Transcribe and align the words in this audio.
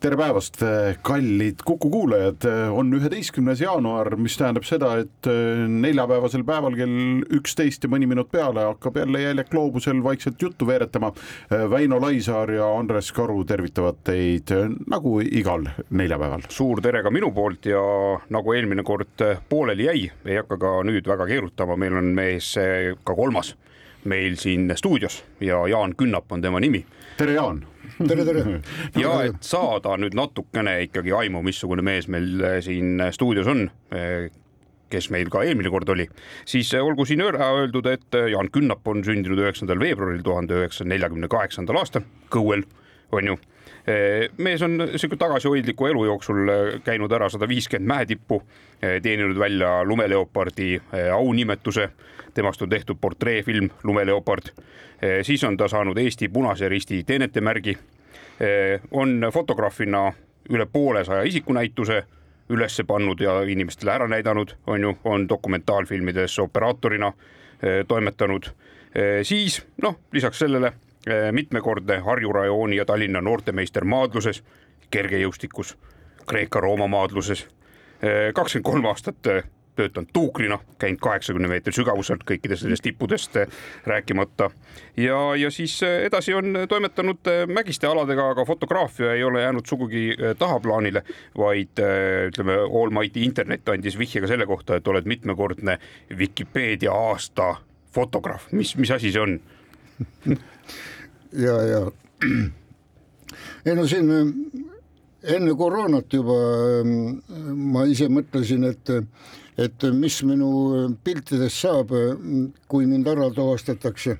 tere 0.00 0.16
päevast, 0.16 0.62
kallid 1.04 1.60
Kuku 1.64 1.90
kuulajad, 1.92 2.44
on 2.72 2.88
üheteistkümnes 2.96 3.60
jaanuar, 3.60 4.14
mis 4.16 4.36
tähendab 4.40 4.64
seda, 4.64 4.94
et 5.02 5.28
äh, 5.28 5.60
neljapäevasel 5.68 6.44
päeval 6.48 6.76
kell 6.78 7.24
üksteist 7.36 7.84
ja 7.84 7.90
mõni 7.92 8.08
minut 8.08 8.30
peale 8.32 8.64
hakkab 8.64 8.96
jälle 9.02 9.20
Jäljak 9.20 9.50
gloobusel 9.52 10.00
vaikselt 10.04 10.40
juttu 10.40 10.66
veeretama. 10.68 11.12
Väino 11.70 11.98
Laisaar 12.00 12.52
ja 12.54 12.68
Andres 12.78 13.10
Karu 13.12 13.42
tervitavad 13.44 14.00
teid 14.06 14.52
nagu 14.88 15.18
igal 15.20 15.66
neljapäeval. 15.90 16.46
suur 16.48 16.80
tere 16.80 17.02
ka 17.04 17.12
minu 17.12 17.32
poolt 17.36 17.68
ja 17.68 17.82
nagu 18.32 18.54
eelmine 18.56 18.84
kord 18.86 19.20
pooleli 19.48 19.88
jäi, 19.90 20.06
ei 20.24 20.40
hakka 20.40 20.56
ka 20.60 20.78
nüüd 20.88 21.08
väga 21.08 21.26
keerutama, 21.28 21.76
meil 21.76 21.98
on 22.00 22.14
mees 22.16 22.54
ka 23.04 23.16
kolmas 23.16 23.52
meil 24.04 24.38
siin 24.40 24.72
stuudios 24.80 25.20
ja 25.44 25.60
Jaan 25.68 25.92
Künnap 25.92 26.32
on 26.32 26.40
tema 26.40 26.60
nimi. 26.60 26.86
tere, 27.18 27.36
Jaan 27.36 27.66
tere, 28.08 28.24
tere. 28.24 28.44
ja 29.02 29.14
et 29.26 29.46
saada 29.46 29.96
nüüd 30.00 30.16
natukene 30.18 30.76
ikkagi 30.86 31.14
aimu, 31.16 31.42
missugune 31.46 31.84
mees 31.84 32.08
meil 32.12 32.40
eh, 32.40 32.58
siin 32.64 33.00
stuudios 33.14 33.50
on, 33.50 33.66
eh, 33.96 34.30
kes 34.90 35.10
meil 35.14 35.30
ka 35.32 35.44
eelmine 35.46 35.70
kord 35.72 35.90
oli, 35.92 36.06
siis 36.48 36.72
eh, 36.74 36.84
olgu 36.84 37.06
siin 37.08 37.22
ära 37.24 37.52
öeldud, 37.60 37.90
et 37.90 38.18
Jaan 38.32 38.50
Künnap 38.52 38.86
on 38.90 39.04
sündinud 39.06 39.40
üheksandal 39.42 39.80
veebruaril 39.82 40.24
tuhande 40.26 40.62
üheksasaja 40.62 40.94
neljakümne 40.94 41.30
kaheksandal 41.30 41.82
aastal 41.82 42.06
Kõuel, 42.32 42.66
on 43.16 43.34
ju 43.34 43.40
mees 44.38 44.60
on 44.62 44.76
sihuke 44.92 45.16
tagasihoidliku 45.18 45.86
elu 45.88 46.02
jooksul 46.04 46.50
käinud 46.84 47.10
ära 47.16 47.30
sada 47.32 47.48
viiskümmend 47.48 47.88
mäetippu, 47.88 48.36
teeninud 49.02 49.38
välja 49.40 49.70
lumeleopardi 49.88 50.74
aunimetuse, 51.16 51.88
temast 52.36 52.62
on 52.62 52.70
tehtud 52.70 53.00
portreefilm 53.00 53.70
Lumeleopard. 53.82 54.52
siis 55.22 55.44
on 55.44 55.56
ta 55.56 55.68
saanud 55.68 55.98
Eesti 55.98 56.28
Punase 56.28 56.68
Risti 56.68 57.02
teenetemärgi. 57.04 57.78
On 58.90 59.26
fotograafina 59.32 60.12
üle 60.50 60.66
poolesaja 60.66 61.22
isikunäituse 61.28 62.02
üles 62.50 62.80
pannud 62.86 63.20
ja 63.20 63.42
inimestele 63.42 63.92
ära 63.92 64.06
näidanud, 64.08 64.54
on 64.66 64.80
ju, 64.80 64.94
on 65.04 65.28
dokumentaalfilmides 65.28 66.38
operaatorina 66.38 67.12
toimetanud. 67.88 68.48
siis 69.22 69.60
noh, 69.82 69.98
lisaks 70.12 70.38
sellele 70.38 70.72
Eh, 71.06 71.32
mitmekordne 71.32 71.98
Harju 71.98 72.32
rajooni 72.32 72.76
ja 72.76 72.84
Tallinna 72.84 73.22
noortemeister 73.24 73.84
maadluses, 73.88 74.42
kergejõustikus, 74.92 75.72
Kreeka-Rooma 76.28 76.88
maadluses, 76.92 77.46
eh, 78.02 78.34
kakskümmend 78.36 78.66
kolm 78.66 78.88
aastat 78.90 79.26
eh, 79.26 79.46
töötanud 79.80 80.12
tuukrina, 80.12 80.58
käinud 80.80 81.00
kaheksakümne 81.02 81.48
meetri 81.50 81.74
sügavuselt 81.74 82.24
kõikidest 82.28 82.66
nendest 82.66 82.84
tippudest 82.86 83.38
rääkimata. 83.88 84.50
ja, 84.96 85.20
ja 85.36 85.50
siis 85.50 85.78
edasi 85.82 86.34
on 86.34 86.62
toimetanud 86.68 87.32
mägiste 87.48 87.88
aladega, 87.88 88.30
aga 88.34 88.44
fotograafia 88.44 89.14
ei 89.14 89.24
ole 89.24 89.42
jäänud 89.42 89.66
sugugi 89.66 90.10
tahaplaanile, 90.38 91.02
vaid 91.38 91.82
ütleme, 92.28 92.60
Almighty 92.82 93.24
internet 93.24 93.68
andis 93.68 93.98
vihje 93.98 94.20
ka 94.20 94.30
selle 94.30 94.46
kohta, 94.46 94.76
et 94.76 94.88
oled 94.88 95.08
mitmekordne 95.08 95.78
Vikipeedia 96.18 96.92
aasta 96.92 97.54
fotograaf, 97.94 98.50
mis, 98.52 98.76
mis 98.76 98.90
asi 98.90 99.12
see 99.12 99.22
on? 99.22 99.40
Ja, 101.32 101.62
ja. 101.62 101.80
Ei 103.66 103.74
no 103.78 103.84
siin 103.86 104.08
enne 105.22 105.54
koroonat 105.58 106.12
juba 106.12 106.36
ma 107.54 107.84
ise 107.90 108.08
mõtlesin, 108.12 108.64
et, 108.70 108.92
et 109.60 109.86
mis 109.92 110.16
minu 110.24 110.50
piltidest 111.04 111.62
saab, 111.66 111.94
kui 112.68 112.88
mind 112.88 113.08
ära 113.12 113.28
tuvastatakse 113.34 114.16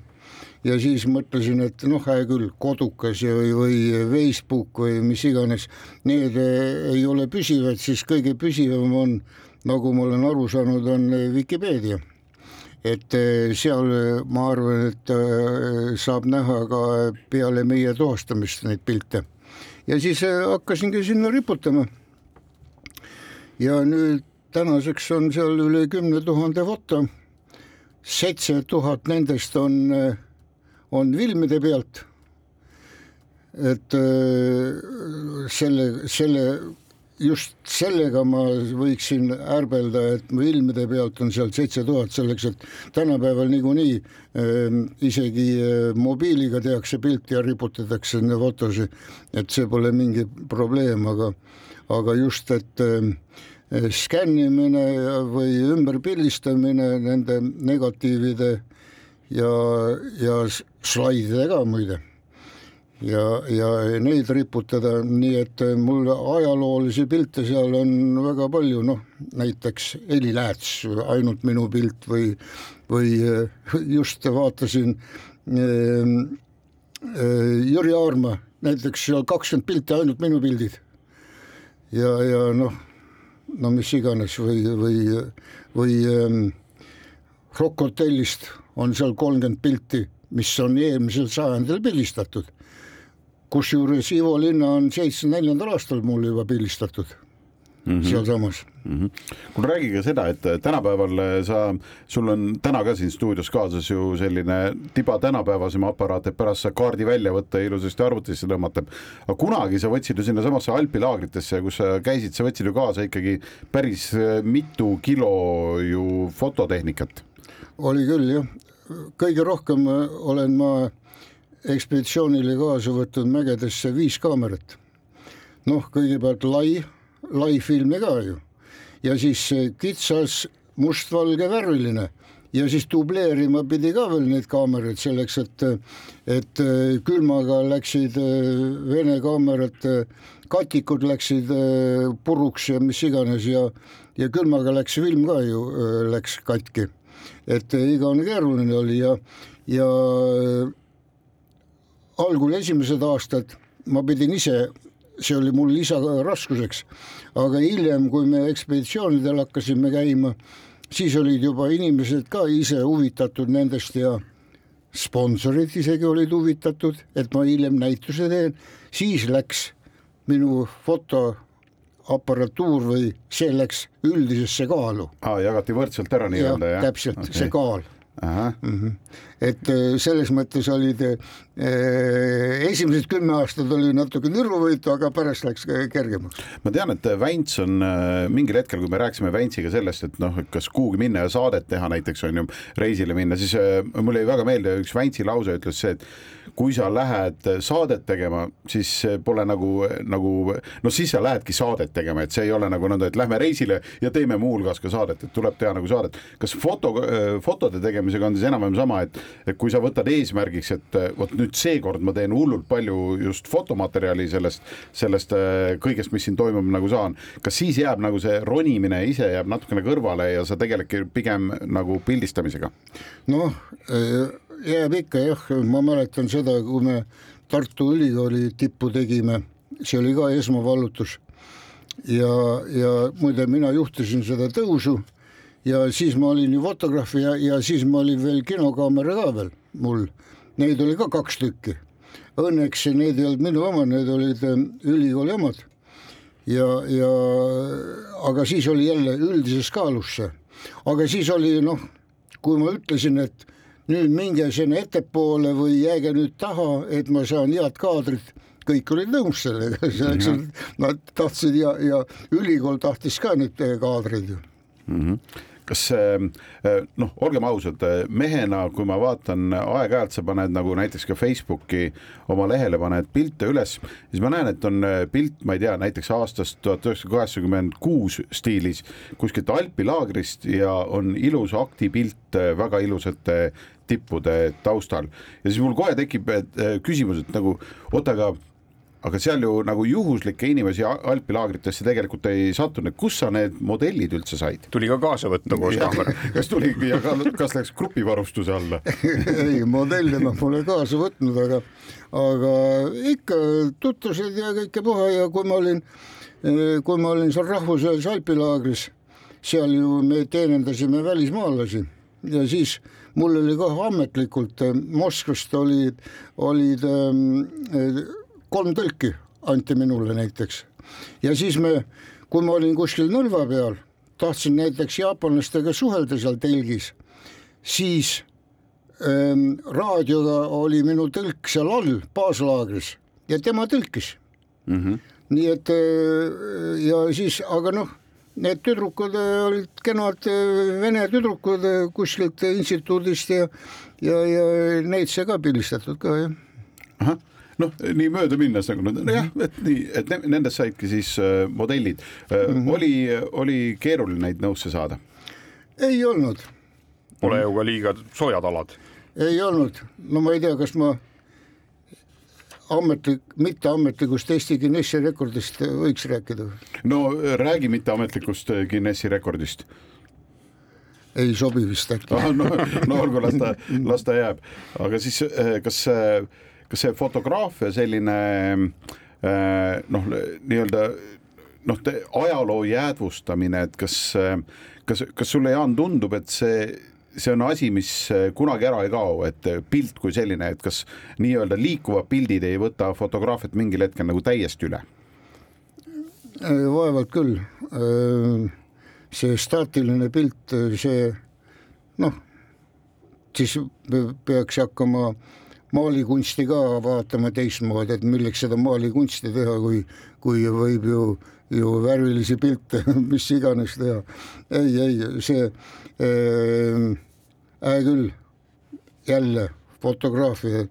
ja 0.67 0.77
siis 0.79 1.07
mõtlesin, 1.09 1.63
et 1.65 1.83
noh, 1.89 2.03
hea 2.05 2.27
küll, 2.29 2.51
kodukas 2.61 3.23
ja, 3.25 3.33
või, 3.33 3.51
või 3.57 3.79
Facebook 4.13 4.83
või 4.83 5.01
mis 5.05 5.25
iganes, 5.25 5.65
need 6.05 6.37
ei 6.37 7.01
ole 7.09 7.25
püsivad, 7.31 7.81
siis 7.81 8.05
kõige 8.05 8.35
püsivam 8.37 8.93
on, 8.93 9.17
nagu 9.65 9.93
ma 9.97 10.05
olen 10.05 10.29
aru 10.29 10.47
saanud, 10.51 10.87
on 10.93 11.09
Vikipeedia 11.33 11.97
et 12.83 13.13
eh, 13.13 13.53
seal 13.53 13.85
ma 14.33 14.47
arvan, 14.51 14.87
et 14.89 15.13
eh, 15.13 15.93
saab 16.01 16.25
näha 16.29 16.63
ka 16.69 16.81
peale 17.29 17.63
meie 17.67 17.93
tuvastamist 17.97 18.65
neid 18.65 18.81
pilte. 18.85 19.23
ja 19.87 19.99
siis 19.99 20.23
eh, 20.23 20.41
hakkasingi 20.49 21.03
sinna 21.03 21.29
riputama. 21.29 21.85
ja 23.59 23.81
nüüd 23.85 24.25
tänaseks 24.51 25.11
on 25.15 25.31
seal 25.33 25.59
üle 25.59 25.87
kümne 25.89 26.21
tuhande 26.25 26.65
foto. 26.65 27.05
seitse 28.03 28.63
tuhat 28.67 29.07
nendest 29.07 29.55
on, 29.55 29.73
on 30.91 31.13
filmide 31.13 31.59
pealt. 31.61 32.05
et 33.53 33.93
selle, 35.51 36.07
selle 36.07 36.45
just 37.21 37.53
sellega 37.67 38.23
ma 38.25 38.43
võiksin 38.79 39.29
ärbelda, 39.31 40.01
et 40.15 40.31
filmide 40.31 40.87
pealt 40.89 41.21
on 41.21 41.31
sealt 41.33 41.57
seitse 41.57 41.83
tuhat 41.85 42.13
selleks, 42.15 42.47
et 42.49 42.65
tänapäeval 42.95 43.51
niikuinii 43.51 43.97
äh, 43.99 44.79
isegi 45.05 45.47
mobiiliga 45.95 46.61
tehakse 46.63 46.97
pilti 47.03 47.35
ja 47.37 47.43
riputatakse 47.45 48.19
sinna 48.19 48.39
fotosid, 48.41 48.95
et 49.33 49.53
see 49.53 49.69
pole 49.69 49.91
mingi 49.95 50.25
probleem, 50.49 51.05
aga, 51.11 51.31
aga 51.99 52.17
just, 52.23 52.51
et 52.55 52.85
skännimine 53.71 54.85
või 55.31 55.55
ümberpildistamine 55.77 56.97
nende 56.99 57.39
negatiivide 57.41 58.51
ja, 59.31 59.51
ja 60.19 60.37
slaididega 60.83 61.61
muide 61.65 62.01
ja, 63.05 63.23
ja 63.49 63.69
neid 64.03 64.29
riputada, 64.33 64.99
nii 65.05 65.33
et 65.41 65.63
mul 65.79 66.09
ajaloolisi 66.11 67.07
pilte 67.09 67.45
seal 67.47 67.73
on 67.77 68.21
väga 68.25 68.47
palju, 68.53 68.83
noh 68.85 69.01
näiteks 69.37 69.95
Heli 70.09 70.33
Lääts, 70.35 70.85
ainult 71.09 71.43
minu 71.47 71.67
pilt 71.71 72.07
või, 72.09 72.31
või 72.91 73.17
just 73.97 74.25
vaatasin 74.25 74.95
äh, 74.95 76.13
Jüri 77.71 77.95
Aarma, 77.97 78.37
näiteks 78.61 79.07
seal 79.09 79.25
kakskümmend 79.25 79.67
pilti, 79.67 79.97
ainult 79.97 80.21
minu 80.21 80.41
pildid. 80.43 80.77
ja, 81.95 82.11
ja 82.27 82.45
noh, 82.55 82.75
no 83.59 83.71
mis 83.75 83.91
iganes 83.97 84.37
või, 84.39 84.63
või, 84.79 84.97
või 85.75 85.99
ähm, 86.07 86.41
Rock 87.59 87.83
Hotellist 87.83 88.47
on 88.79 88.95
seal 88.95 89.13
kolmkümmend 89.15 89.59
pilti, 89.61 90.05
mis 90.31 90.51
on 90.63 90.77
eelmisel 90.79 91.27
sajandil 91.29 91.81
pildistatud 91.83 92.47
kusjuures 93.51 94.11
Ivo 94.15 94.37
Linna 94.39 94.69
on 94.77 94.87
seitsmekümne 94.91 95.41
neljandal 95.41 95.73
aastal 95.75 95.99
mul 96.07 96.23
juba 96.29 96.45
pildistatud 96.47 97.09
mm 97.85 98.01
-hmm. 98.01 98.09
sealsamas 98.09 98.65
mm. 98.85 98.99
-hmm. 98.99 99.09
kuule 99.53 99.67
räägi 99.67 99.91
ka 99.93 100.03
seda, 100.03 100.27
et 100.27 100.41
tänapäeval 100.61 101.43
sa, 101.43 101.75
sul 102.07 102.27
on 102.27 102.55
täna 102.61 102.83
ka 102.83 102.95
siin 102.95 103.11
stuudios 103.11 103.49
kaasas 103.49 103.89
ju 103.89 104.17
selline 104.17 104.73
tiba 104.93 105.19
tänapäevasem 105.19 105.83
aparaat, 105.83 106.27
et 106.27 106.37
pärast 106.37 106.61
saad 106.61 106.73
kaardi 106.73 107.05
välja 107.05 107.31
võtta 107.31 107.59
ja 107.59 107.65
ilusasti 107.65 108.03
arvutisse 108.03 108.47
tõmmata. 108.47 108.83
aga 109.27 109.35
kunagi 109.35 109.79
sa 109.79 109.87
võtsid 109.87 110.17
ju 110.17 110.23
sinnasamasse 110.23 110.71
alpilaagritesse, 110.71 111.61
kus 111.61 111.77
sa 111.77 111.99
käisid, 111.99 112.33
sa 112.33 112.43
võtsid 112.43 112.65
ju 112.65 112.73
kaasa 112.73 113.01
ikkagi 113.01 113.39
päris 113.71 114.11
mitu 114.43 114.99
kilo 115.01 115.79
ju 115.79 116.31
fototehnikat. 116.33 117.23
oli 117.77 118.05
küll 118.05 118.29
jah, 118.29 118.45
kõige 119.17 119.43
rohkem 119.43 119.87
olen 120.19 120.57
ma 120.57 120.89
ekspeditsioonile 121.69 122.55
kaasa 122.57 122.93
võtnud 122.95 123.29
mägedesse 123.29 123.91
viis 123.95 124.17
kaamerat. 124.19 124.77
noh, 125.65 125.85
kõigepealt 125.93 126.43
lai, 126.43 126.83
lai 127.31 127.59
filmi 127.63 127.99
ka 127.99 128.15
ju 128.25 128.39
ja 129.03 129.17
siis 129.17 129.43
kitsas 129.81 130.45
mustvalge 130.81 131.47
värviline 131.49 132.09
ja 132.53 132.67
siis 132.69 132.87
dubleerima 132.91 133.63
pidi 133.67 133.93
ka 133.95 134.07
veel 134.11 134.27
neid 134.27 134.47
kaameraid 134.51 134.99
selleks, 134.99 135.37
et, 135.39 135.63
et 136.27 136.61
külmaga 137.07 137.61
läksid 137.71 138.17
Vene 138.91 139.19
kaamerate 139.23 140.01
katikud 140.51 141.05
läksid 141.07 141.51
puruks 142.25 142.67
ja 142.73 142.81
mis 142.83 142.99
iganes 143.07 143.47
ja, 143.47 143.69
ja 144.19 144.27
külmaga 144.33 144.73
läks 144.75 144.99
film 144.99 145.23
ka 145.29 145.39
ju, 145.45 145.63
läks 146.11 146.41
katki. 146.47 146.89
et 147.47 147.73
igavene 147.73 148.25
keeruline 148.27 148.75
oli 148.75 148.99
ja, 148.99 149.15
ja 149.67 149.87
algul 152.19 152.53
esimesed 152.59 153.01
aastad 153.03 153.55
ma 153.85 154.03
pidin 154.05 154.33
ise, 154.35 154.67
see 155.21 155.37
oli 155.37 155.53
mul 155.55 155.71
lisaraskuseks, 155.75 156.83
aga 157.37 157.61
hiljem, 157.61 158.09
kui 158.13 158.27
me 158.29 158.45
ekspeditsioonidel 158.49 159.43
hakkasime 159.45 159.91
käima, 159.93 160.33
siis 160.91 161.15
olid 161.19 161.43
juba 161.43 161.69
inimesed 161.71 162.27
ka 162.31 162.47
ise 162.49 162.81
huvitatud 162.81 163.51
nendest 163.51 163.95
ja 163.99 164.17
sponsorid 164.91 165.71
isegi 165.79 166.05
olid 166.05 166.33
huvitatud, 166.33 166.97
et 167.15 167.31
ma 167.33 167.45
hiljem 167.47 167.77
näituse 167.79 168.27
teen, 168.31 168.57
siis 168.91 169.27
läks 169.31 169.69
minu 170.31 170.65
fotoaparatuur 170.85 172.89
või 172.89 173.13
see 173.31 173.53
läks 173.55 173.85
üldisesse 174.07 174.67
kaalu. 174.69 175.09
aa, 175.21 175.39
jagati 175.43 175.75
võrdselt 175.75 176.13
ära 176.13 176.29
nii-öelda, 176.31 176.75
jah? 176.75 176.85
täpselt 176.89 177.23
okay., 177.23 177.39
see 177.39 177.51
kaal 177.51 177.83
mm. 178.21 178.53
-hmm. 178.61 178.91
Et 179.41 179.69
äh, 179.73 179.97
selles 180.01 180.29
mõttes 180.35 180.69
olid 180.71 181.01
äh, 181.05 181.15
esimesed 182.69 183.09
kümme 183.11 183.33
aastat 183.41 183.71
oli 183.73 183.91
natuke 183.95 184.29
niruvõitu, 184.31 184.93
aga 184.93 185.09
pärast 185.13 185.43
läks 185.47 185.65
kergemaks. 185.91 186.39
ma 186.63 186.71
tean, 186.71 186.93
et 186.93 187.09
Vänts 187.19 187.59
on 187.63 187.81
äh, 187.83 188.27
mingil 188.31 188.61
hetkel, 188.61 188.79
kui 188.83 188.91
me 188.91 189.01
rääkisime 189.01 189.33
Väntsiga 189.33 189.71
sellest, 189.73 190.05
et 190.07 190.19
noh, 190.21 190.37
kas 190.53 190.69
kuhugi 190.71 191.01
minna 191.01 191.25
ja 191.25 191.33
saadet 191.33 191.67
teha 191.71 191.89
näiteks 191.91 192.23
on 192.29 192.43
ju, 192.43 192.45
reisile 192.79 193.17
minna, 193.17 193.39
siis 193.39 193.55
äh, 193.59 193.81
mulle 193.99 194.23
jäi 194.23 194.29
väga 194.29 194.45
meelde 194.47 194.77
üks 194.83 194.93
Väntsi 194.95 195.25
lause 195.27 195.57
ütles 195.59 195.81
see, 195.81 195.97
et 195.97 196.05
kui 196.57 196.73
sa 196.75 196.87
lähed 196.91 197.45
saadet 197.63 198.05
tegema, 198.07 198.45
siis 198.69 198.89
pole 199.25 199.43
nagu, 199.47 199.85
nagu 200.07 200.31
no 200.55 200.91
siis 200.93 201.13
sa 201.13 201.21
lähedki 201.23 201.53
saadet 201.55 201.93
tegema, 201.95 202.25
et 202.25 202.35
see 202.35 202.47
ei 202.47 202.55
ole 202.55 202.69
nagu 202.71 202.89
nõnda, 202.91 203.11
et 203.11 203.19
lähme 203.19 203.39
reisile 203.41 203.79
ja 204.03 204.11
teeme 204.11 204.37
muuhulgas 204.41 204.81
ka 204.83 204.91
saadet, 204.91 205.23
et 205.23 205.33
tuleb 205.35 205.59
teha 205.59 205.75
nagu 205.77 205.87
saadet. 205.87 206.17
kas 206.41 206.55
foto, 206.59 206.93
fotode 207.43 207.79
tegemisega 207.83 208.27
on 208.27 208.35
siis 208.35 208.47
enam-vähem 208.49 208.79
sama, 208.79 209.01
et, 209.05 209.21
et 209.45 209.57
kui 209.59 209.71
sa 209.73 209.81
võtad 209.83 210.07
eesmärgiks, 210.11 210.71
et 210.77 210.99
vot 211.17 211.31
nüüd 211.37 211.55
seekord 211.57 212.03
ma 212.03 212.13
teen 212.15 212.33
hullult 212.35 212.67
palju 212.69 213.17
just 213.21 213.49
fotomaterjali 213.51 214.27
sellest, 214.31 214.63
sellest 214.95 215.35
kõigest, 215.83 216.13
mis 216.15 216.27
siin 216.27 216.37
toimub, 216.39 216.67
nagu 216.73 216.89
saan, 216.91 217.17
kas 217.43 217.61
siis 217.61 217.81
jääb 217.81 218.01
nagu 218.03 218.19
see 218.21 218.39
ronimine 218.47 219.03
ise 219.09 219.31
jääb 219.33 219.49
natukene 219.51 219.83
kõrvale 219.85 220.31
ja 220.33 220.45
sa 220.47 220.57
tegeledki 220.59 221.05
pigem 221.13 221.51
nagu 221.67 221.99
pildistamisega? 222.05 222.71
noh 223.31 223.53
jääb 224.65 224.93
ikka 225.01 225.21
jah, 225.23 225.45
ma 225.65 225.81
mäletan 225.85 226.29
seda, 226.29 226.57
kui 226.65 226.83
me 226.85 227.01
Tartu 227.51 227.89
Ülikooli 227.95 228.53
tippu 228.57 228.89
tegime, 228.93 229.41
see 229.83 229.99
oli 229.99 230.13
ka 230.15 230.29
esmavallutus. 230.31 231.17
ja, 232.07 232.29
ja 232.71 232.91
muide, 233.19 233.45
mina 233.47 233.71
juhtisin 233.75 234.23
seda 234.23 234.47
tõusu 234.47 235.01
ja 235.65 235.81
siis 235.93 236.15
ma 236.17 236.31
olin 236.33 236.53
ju 236.53 236.61
fotograaf 236.63 237.13
ja, 237.15 237.35
ja 237.37 237.61
siis 237.61 237.85
ma 237.85 238.01
olin 238.01 238.21
veel 238.23 238.41
kinokaamera 238.45 239.15
ka 239.17 239.31
veel 239.35 239.51
mul, 239.73 240.05
neid 240.59 240.81
oli 240.81 240.97
ka 240.99 241.07
kaks 241.11 241.39
tükki. 241.41 241.75
Õnneks 242.41 242.87
need 242.95 243.19
ei 243.19 243.27
olnud 243.27 243.43
minu 243.43 243.63
omad, 243.67 243.89
need 243.91 244.09
olid 244.09 244.43
äh, 244.47 244.57
ülikooli 244.87 245.35
omad. 245.35 245.59
ja, 246.49 246.67
ja 246.89 247.09
aga 248.27 248.45
siis 248.45 248.67
oli 248.67 248.87
jälle 248.87 249.13
üldises 249.13 249.69
kaalus 249.71 250.15
see, 250.15 250.29
aga 250.89 251.07
siis 251.07 251.29
oli 251.29 251.59
noh, 251.61 251.79
kui 252.41 252.57
ma 252.57 252.73
ütlesin, 252.73 253.19
et 253.21 253.45
nüüd 253.91 254.09
minge 254.09 254.47
sinna 254.51 254.79
ettepoole 254.81 255.53
või 255.53 255.83
jääge 255.83 256.15
nüüd 256.17 256.33
taha, 256.41 256.87
et 256.89 257.11
ma 257.13 257.21
saan 257.29 257.53
head 257.53 257.77
kaadrit 257.77 258.33
kõik 258.65 258.89
olid 258.95 259.13
nõus 259.13 259.43
sellega, 259.45 259.77
selleks 259.99 260.31
-hmm. 260.31 260.65
nad 260.81 260.99
tahtsid 261.13 261.55
ja, 261.55 261.75
ja 261.77 262.03
ülikool 262.31 262.81
tahtis 262.81 263.19
ka 263.19 263.35
neid 263.35 263.61
kaadreid 263.79 264.33
ju 264.33 264.37
mm. 264.87 264.99
-hmm 264.99 265.47
kas 265.71 265.85
noh, 266.99 267.11
olgem 267.23 267.45
ausad, 267.47 267.83
mehena, 268.11 268.65
kui 268.75 268.83
ma 268.87 268.97
vaatan 268.99 269.53
aeg-ajalt 269.55 270.15
sa 270.17 270.23
paned 270.27 270.51
nagu 270.51 270.75
näiteks 270.75 271.07
ka 271.07 271.15
Facebooki 271.15 271.87
oma 272.31 272.47
lehele 272.51 272.79
paned 272.81 273.07
pilte 273.15 273.47
üles, 273.51 273.77
siis 274.11 274.23
ma 274.23 274.33
näen, 274.33 274.51
et 274.51 274.67
on 274.67 274.83
pilt, 275.13 275.39
ma 275.47 275.55
ei 275.55 275.63
tea, 275.63 275.77
näiteks 275.79 276.11
aastast 276.15 276.59
tuhat 276.65 276.85
üheksasada 276.85 277.15
kaheksakümmend 277.15 277.79
kuus 277.83 278.19
stiilis 278.35 278.83
kuskilt 279.21 279.49
Alpi 279.53 279.87
laagrist 279.87 280.45
ja 280.49 280.73
on 280.73 281.15
ilus 281.15 281.55
aktipilt 281.57 282.39
väga 282.57 282.81
ilusate 282.83 283.39
tippude 283.87 284.53
taustal. 284.63 285.07
Ja 285.43 285.49
siis 285.49 285.63
mul 285.63 285.75
kohe 285.75 285.95
tekib 285.97 286.29
küsimus, 286.85 287.23
et 287.23 287.35
nagu 287.35 287.57
oota, 287.91 288.15
aga 288.15 288.33
aga 289.01 289.19
seal 289.21 289.41
ju 289.41 289.51
nagu 289.65 289.85
juhuslikke 289.87 290.49
inimesi 290.51 290.83
Alpi 290.85 291.33
laagritesse 291.33 291.85
tegelikult 291.85 292.27
ei 292.29 292.51
sattunud, 292.53 292.93
kus 292.97 293.17
sa 293.23 293.31
need 293.33 293.57
modellid 293.65 294.13
üldse 294.17 294.37
said? 294.37 294.67
tuli 294.73 294.89
ka 294.91 294.99
kaasa 295.01 295.31
võtta 295.31 295.57
koos 295.57 295.77
kaameraga. 295.81 296.27
kas 296.35 296.51
tuli 296.51 296.73
ja 296.89 297.01
ka, 297.01 297.15
kas 297.37 297.55
läks 297.57 297.73
grupivarustuse 297.77 298.53
alla? 298.53 298.81
Ei, 299.47 299.63
modelle 299.65 300.21
ma 300.21 300.35
pole 300.37 300.61
kaasa 300.67 301.01
võtnud, 301.01 301.41
aga, 301.45 301.61
aga 302.21 302.53
ikka 303.15 303.41
tutvused 303.81 304.37
ja 304.37 304.53
kõike 304.61 304.85
puha. 304.85 305.09
Ja 305.15 305.27
kui 305.33 305.49
ma 305.49 305.57
olin, 305.57 305.81
kui 306.85 307.01
ma 307.01 307.15
olin 307.15 307.33
seal 307.33 307.49
rahvusvahelises 307.49 308.11
Alpi 308.13 308.37
laagris, 308.37 308.87
seal 309.41 309.73
ju 309.73 310.01
me 310.05 310.27
teenindasime 310.29 311.01
välismaalasi. 311.05 311.85
Ja 312.29 312.45
siis 312.45 312.77
mul 313.17 313.39
oli 313.39 313.57
kohe 313.57 313.87
ametlikult 313.87 314.61
Moskvast 314.93 315.53
olid, 315.57 315.97
olid 316.37 316.85
ähm, 316.85 318.11
kolm 318.51 318.75
tõlki 318.77 319.13
anti 319.51 319.75
minule 319.79 320.13
näiteks 320.17 320.65
ja 321.23 321.35
siis 321.37 321.57
me, 321.61 321.85
kui 322.29 322.43
ma 322.45 322.57
olin 322.57 322.75
kuskil 322.77 323.11
nõlva 323.11 323.45
peal, 323.49 323.77
tahtsin 324.21 324.57
näiteks 324.59 324.99
jaapanlastega 325.01 325.73
suhelda 325.73 326.19
seal 326.19 326.37
telgis, 326.41 326.91
siis 327.63 328.21
ähm, 329.05 329.55
raadioga 329.65 330.43
oli 330.57 330.83
minu 330.85 331.07
tõlk 331.13 331.49
seal 331.51 331.71
all 331.71 332.01
baaslaagris 332.15 332.95
ja 333.31 333.39
tema 333.39 333.67
tõlkis 333.69 334.15
mm. 334.67 334.77
-hmm. 334.83 334.99
nii 335.37 335.47
et 335.55 335.73
äh, 335.73 336.85
ja 336.87 337.01
siis, 337.13 337.41
aga 337.47 337.73
noh, 337.79 337.89
need 338.35 338.61
tüdrukud 338.65 339.15
äh, 339.15 339.33
olid 339.47 339.83
kenad 339.83 340.27
äh, 340.27 340.77
vene 340.81 341.07
tüdrukud 341.11 341.65
kuskilt 341.93 342.43
instituudist 342.43 343.29
ja, 343.29 343.47
ja, 344.01 344.21
ja 344.25 344.45
neid 344.81 345.09
sai 345.09 345.25
ka 345.25 345.39
pildistatud 345.39 345.99
ka 345.99 346.17
jah. 346.17 347.17
Noh, 347.61 347.75
nii 347.81 348.09
mööda 348.13 348.39
minnes 348.39 348.69
nagu 348.71 348.85
nojah, 348.85 349.29
et 349.45 349.59
nii, 349.65 349.83
et 350.01 350.15
nendest 350.25 350.61
saidki 350.61 350.89
siis 350.91 351.13
äh, 351.21 351.45
modellid 351.49 352.01
äh, 352.01 352.47
mm. 352.47 352.55
-hmm. 352.55 352.73
oli, 352.75 352.93
oli 353.43 353.59
keeruline 353.79 354.27
neid 354.27 354.41
nõusse 354.43 354.71
saada? 354.73 354.99
ei 355.81 356.03
olnud. 356.05 356.41
Pole 357.21 357.41
ju 357.41 357.53
ka 357.55 357.63
liiga 357.65 357.93
soojad 358.13 358.45
alad. 358.45 358.75
ei 359.17 359.41
olnud, 359.41 359.81
no 360.09 360.21
ma 360.21 360.33
ei 360.33 360.39
tea, 360.39 360.55
kas 360.57 360.75
ma 360.75 360.95
ametlik, 362.71 363.21
mitteametlikust 363.35 364.31
Eesti 364.31 364.57
Guinessi 364.57 364.99
rekordist 364.99 365.61
võiks 365.61 366.05
rääkida? 366.07 366.49
no 366.83 367.05
räägi 367.37 367.69
mitteametlikust 367.69 368.51
Guinessi 368.69 369.09
rekordist 369.09 369.65
ei 371.15 371.33
sobi 371.35 371.63
vist 371.67 371.91
äkki 371.91 372.13
ah,. 372.17 372.29
no, 372.35 372.47
no 372.87 373.01
olgu, 373.03 373.21
las 373.23 373.37
ta, 373.39 373.53
las 373.91 374.05
ta 374.07 374.15
jääb, 374.15 374.39
aga 374.79 375.01
siis 375.03 375.21
äh, 375.27 375.57
kas 375.63 375.83
äh, 375.91 376.23
kas 376.71 376.85
see 376.85 376.93
fotograafia 376.95 377.71
selline 377.75 378.17
äh, 378.63 379.81
noh, 379.91 380.05
nii-öelda 380.07 380.85
noh, 381.69 381.81
ajaloo 382.23 382.63
jäädvustamine, 382.63 383.65
et 383.67 383.75
kas, 383.77 384.13
kas, 384.85 385.03
kas 385.15 385.31
sulle, 385.31 385.51
Jaan, 385.53 385.75
tundub, 385.77 386.15
et 386.17 386.31
see, 386.31 386.63
see 387.15 387.33
on 387.35 387.43
asi, 387.45 387.69
mis 387.73 387.91
kunagi 388.37 388.69
ära 388.69 388.81
ei 388.85 388.93
kao, 388.93 389.19
et 389.27 389.51
pilt 389.69 389.99
kui 390.01 390.13
selline, 390.15 390.53
et 390.55 390.63
kas 390.63 390.83
nii-öelda 391.21 391.59
liikuvad 391.59 392.09
pildid 392.09 392.47
ei 392.47 392.57
võta 392.61 392.93
fotograafiat 392.97 393.57
mingil 393.57 393.85
hetkel 393.87 394.09
nagu 394.09 394.23
täiesti 394.25 394.69
üle? 394.71 394.81
vaevalt 396.41 397.11
küll. 397.13 397.35
see 399.13 399.35
staatiline 399.37 400.07
pilt, 400.09 400.55
see 400.79 401.11
noh, 402.01 402.15
siis 403.37 403.59
peaks 404.25 404.57
hakkama 404.63 405.03
äh, 405.11 405.40
maalikunsti 405.75 406.45
ka 406.49 406.59
vaatama 406.83 407.31
teistmoodi, 407.35 407.95
et 407.97 408.03
milleks 408.07 408.43
seda 408.45 408.57
maalikunsti 408.59 409.31
teha, 409.35 409.55
kui, 409.63 409.83
kui 410.23 410.43
võib 410.51 410.87
ju, 410.89 411.05
ju 411.53 411.77
värvilisi 411.85 412.37
pilte, 412.41 412.83
mis 413.11 413.29
iganes 413.35 413.77
teha. 413.79 414.01
ei, 414.59 414.75
ei, 414.85 414.99
see 415.23 415.47
äh, 415.47 416.85
hää 417.61 417.81
küll, 417.87 418.11
jälle 419.07 419.49
fotograafia, 419.81 420.67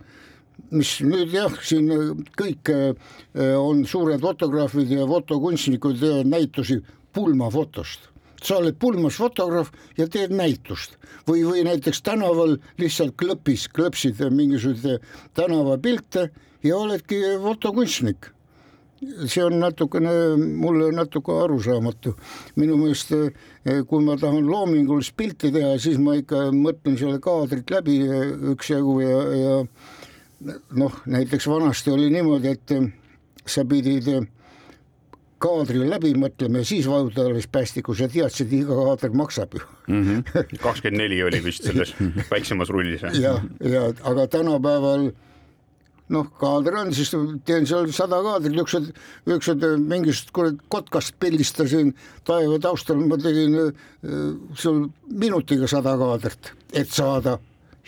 mis 0.71 0.95
nüüd 1.03 1.33
jah, 1.35 1.57
siin 1.67 1.91
kõik 2.39 2.71
äh, 2.75 3.11
on 3.59 3.85
suured 3.89 4.23
fotograafid 4.23 4.93
ja 4.95 5.09
fotokunstnikud 5.09 5.99
teevad 6.01 6.31
näitusi 6.31 6.81
pulmafotost 7.15 8.11
sa 8.45 8.59
oled 8.61 8.77
pulmas 8.81 9.19
fotograaf 9.21 9.71
ja 9.99 10.07
teed 10.09 10.33
näitust 10.35 10.97
või, 11.29 11.45
või 11.45 11.65
näiteks 11.67 12.03
tänaval 12.07 12.57
lihtsalt 12.81 13.17
klõpis, 13.21 13.69
klõpsid 13.69 14.21
mingisuguseid 14.35 15.05
tänavapilte 15.37 16.31
ja 16.65 16.77
oledki 16.77 17.23
fotokunstnik. 17.43 18.33
see 19.01 19.41
on 19.41 19.55
natukene, 19.61 20.11
mulle 20.37 20.91
natuke 20.93 21.33
arusaamatu. 21.33 22.15
minu 22.57 22.77
meelest, 22.77 23.13
eh, 23.13 23.83
kui 23.89 24.05
ma 24.05 24.17
tahan 24.17 24.47
loomingulist 24.47 25.17
pilti 25.17 25.53
teha, 25.53 25.79
siis 25.79 25.99
ma 25.99 26.15
ikka 26.15 26.51
mõtlen 26.53 26.99
selle 26.99 27.19
kaadrit 27.19 27.71
läbi 27.71 27.99
üksjagu 28.53 29.01
ja, 29.01 29.19
ja 29.37 29.65
noh, 30.71 30.93
näiteks 31.07 31.47
vanasti 31.47 31.91
oli 31.91 32.11
niimoodi, 32.11 32.49
et 32.49 32.73
sa 33.47 33.65
pidid 33.65 34.09
kaadri 35.41 35.81
läbi 35.89 36.13
mõtlema 36.19 36.63
ja 36.63 36.69
siis 36.69 36.89
vajutada 36.91 37.31
alles 37.31 37.49
päästiku, 37.53 37.95
sa 37.97 38.09
teadsid, 38.13 38.53
iga 38.61 38.77
kaader 38.77 39.17
maksab 39.17 39.57
ju 39.57 39.65
kakskümmend 40.67 41.03
neli 41.03 41.23
oli 41.27 41.43
vist 41.45 41.67
selles 41.67 41.95
väiksemas 42.31 42.71
rullis. 42.71 43.03
ja, 43.19 43.35
ja 43.65 43.89
aga 44.07 44.29
tänapäeval 44.31 45.11
noh, 46.11 46.31
kaader 46.41 46.79
on, 46.81 46.95
siis 46.95 47.13
teen 47.47 47.67
seal 47.69 47.91
sada 47.95 48.21
kaadrit, 48.25 48.57
ükskord, 48.63 48.91
ükskord 49.31 49.67
mingist 49.83 50.33
kurat 50.37 50.59
kotkast 50.73 51.17
pildistasin 51.23 51.93
taeva 52.29 52.59
taustal, 52.63 53.01
ma 53.07 53.19
tegin 53.21 53.57
äh, 53.61 53.71
seal 54.59 54.89
minutiga 55.11 55.71
sada 55.71 55.97
kaadrit, 56.01 56.53
et 56.75 56.91
saada 56.95 57.39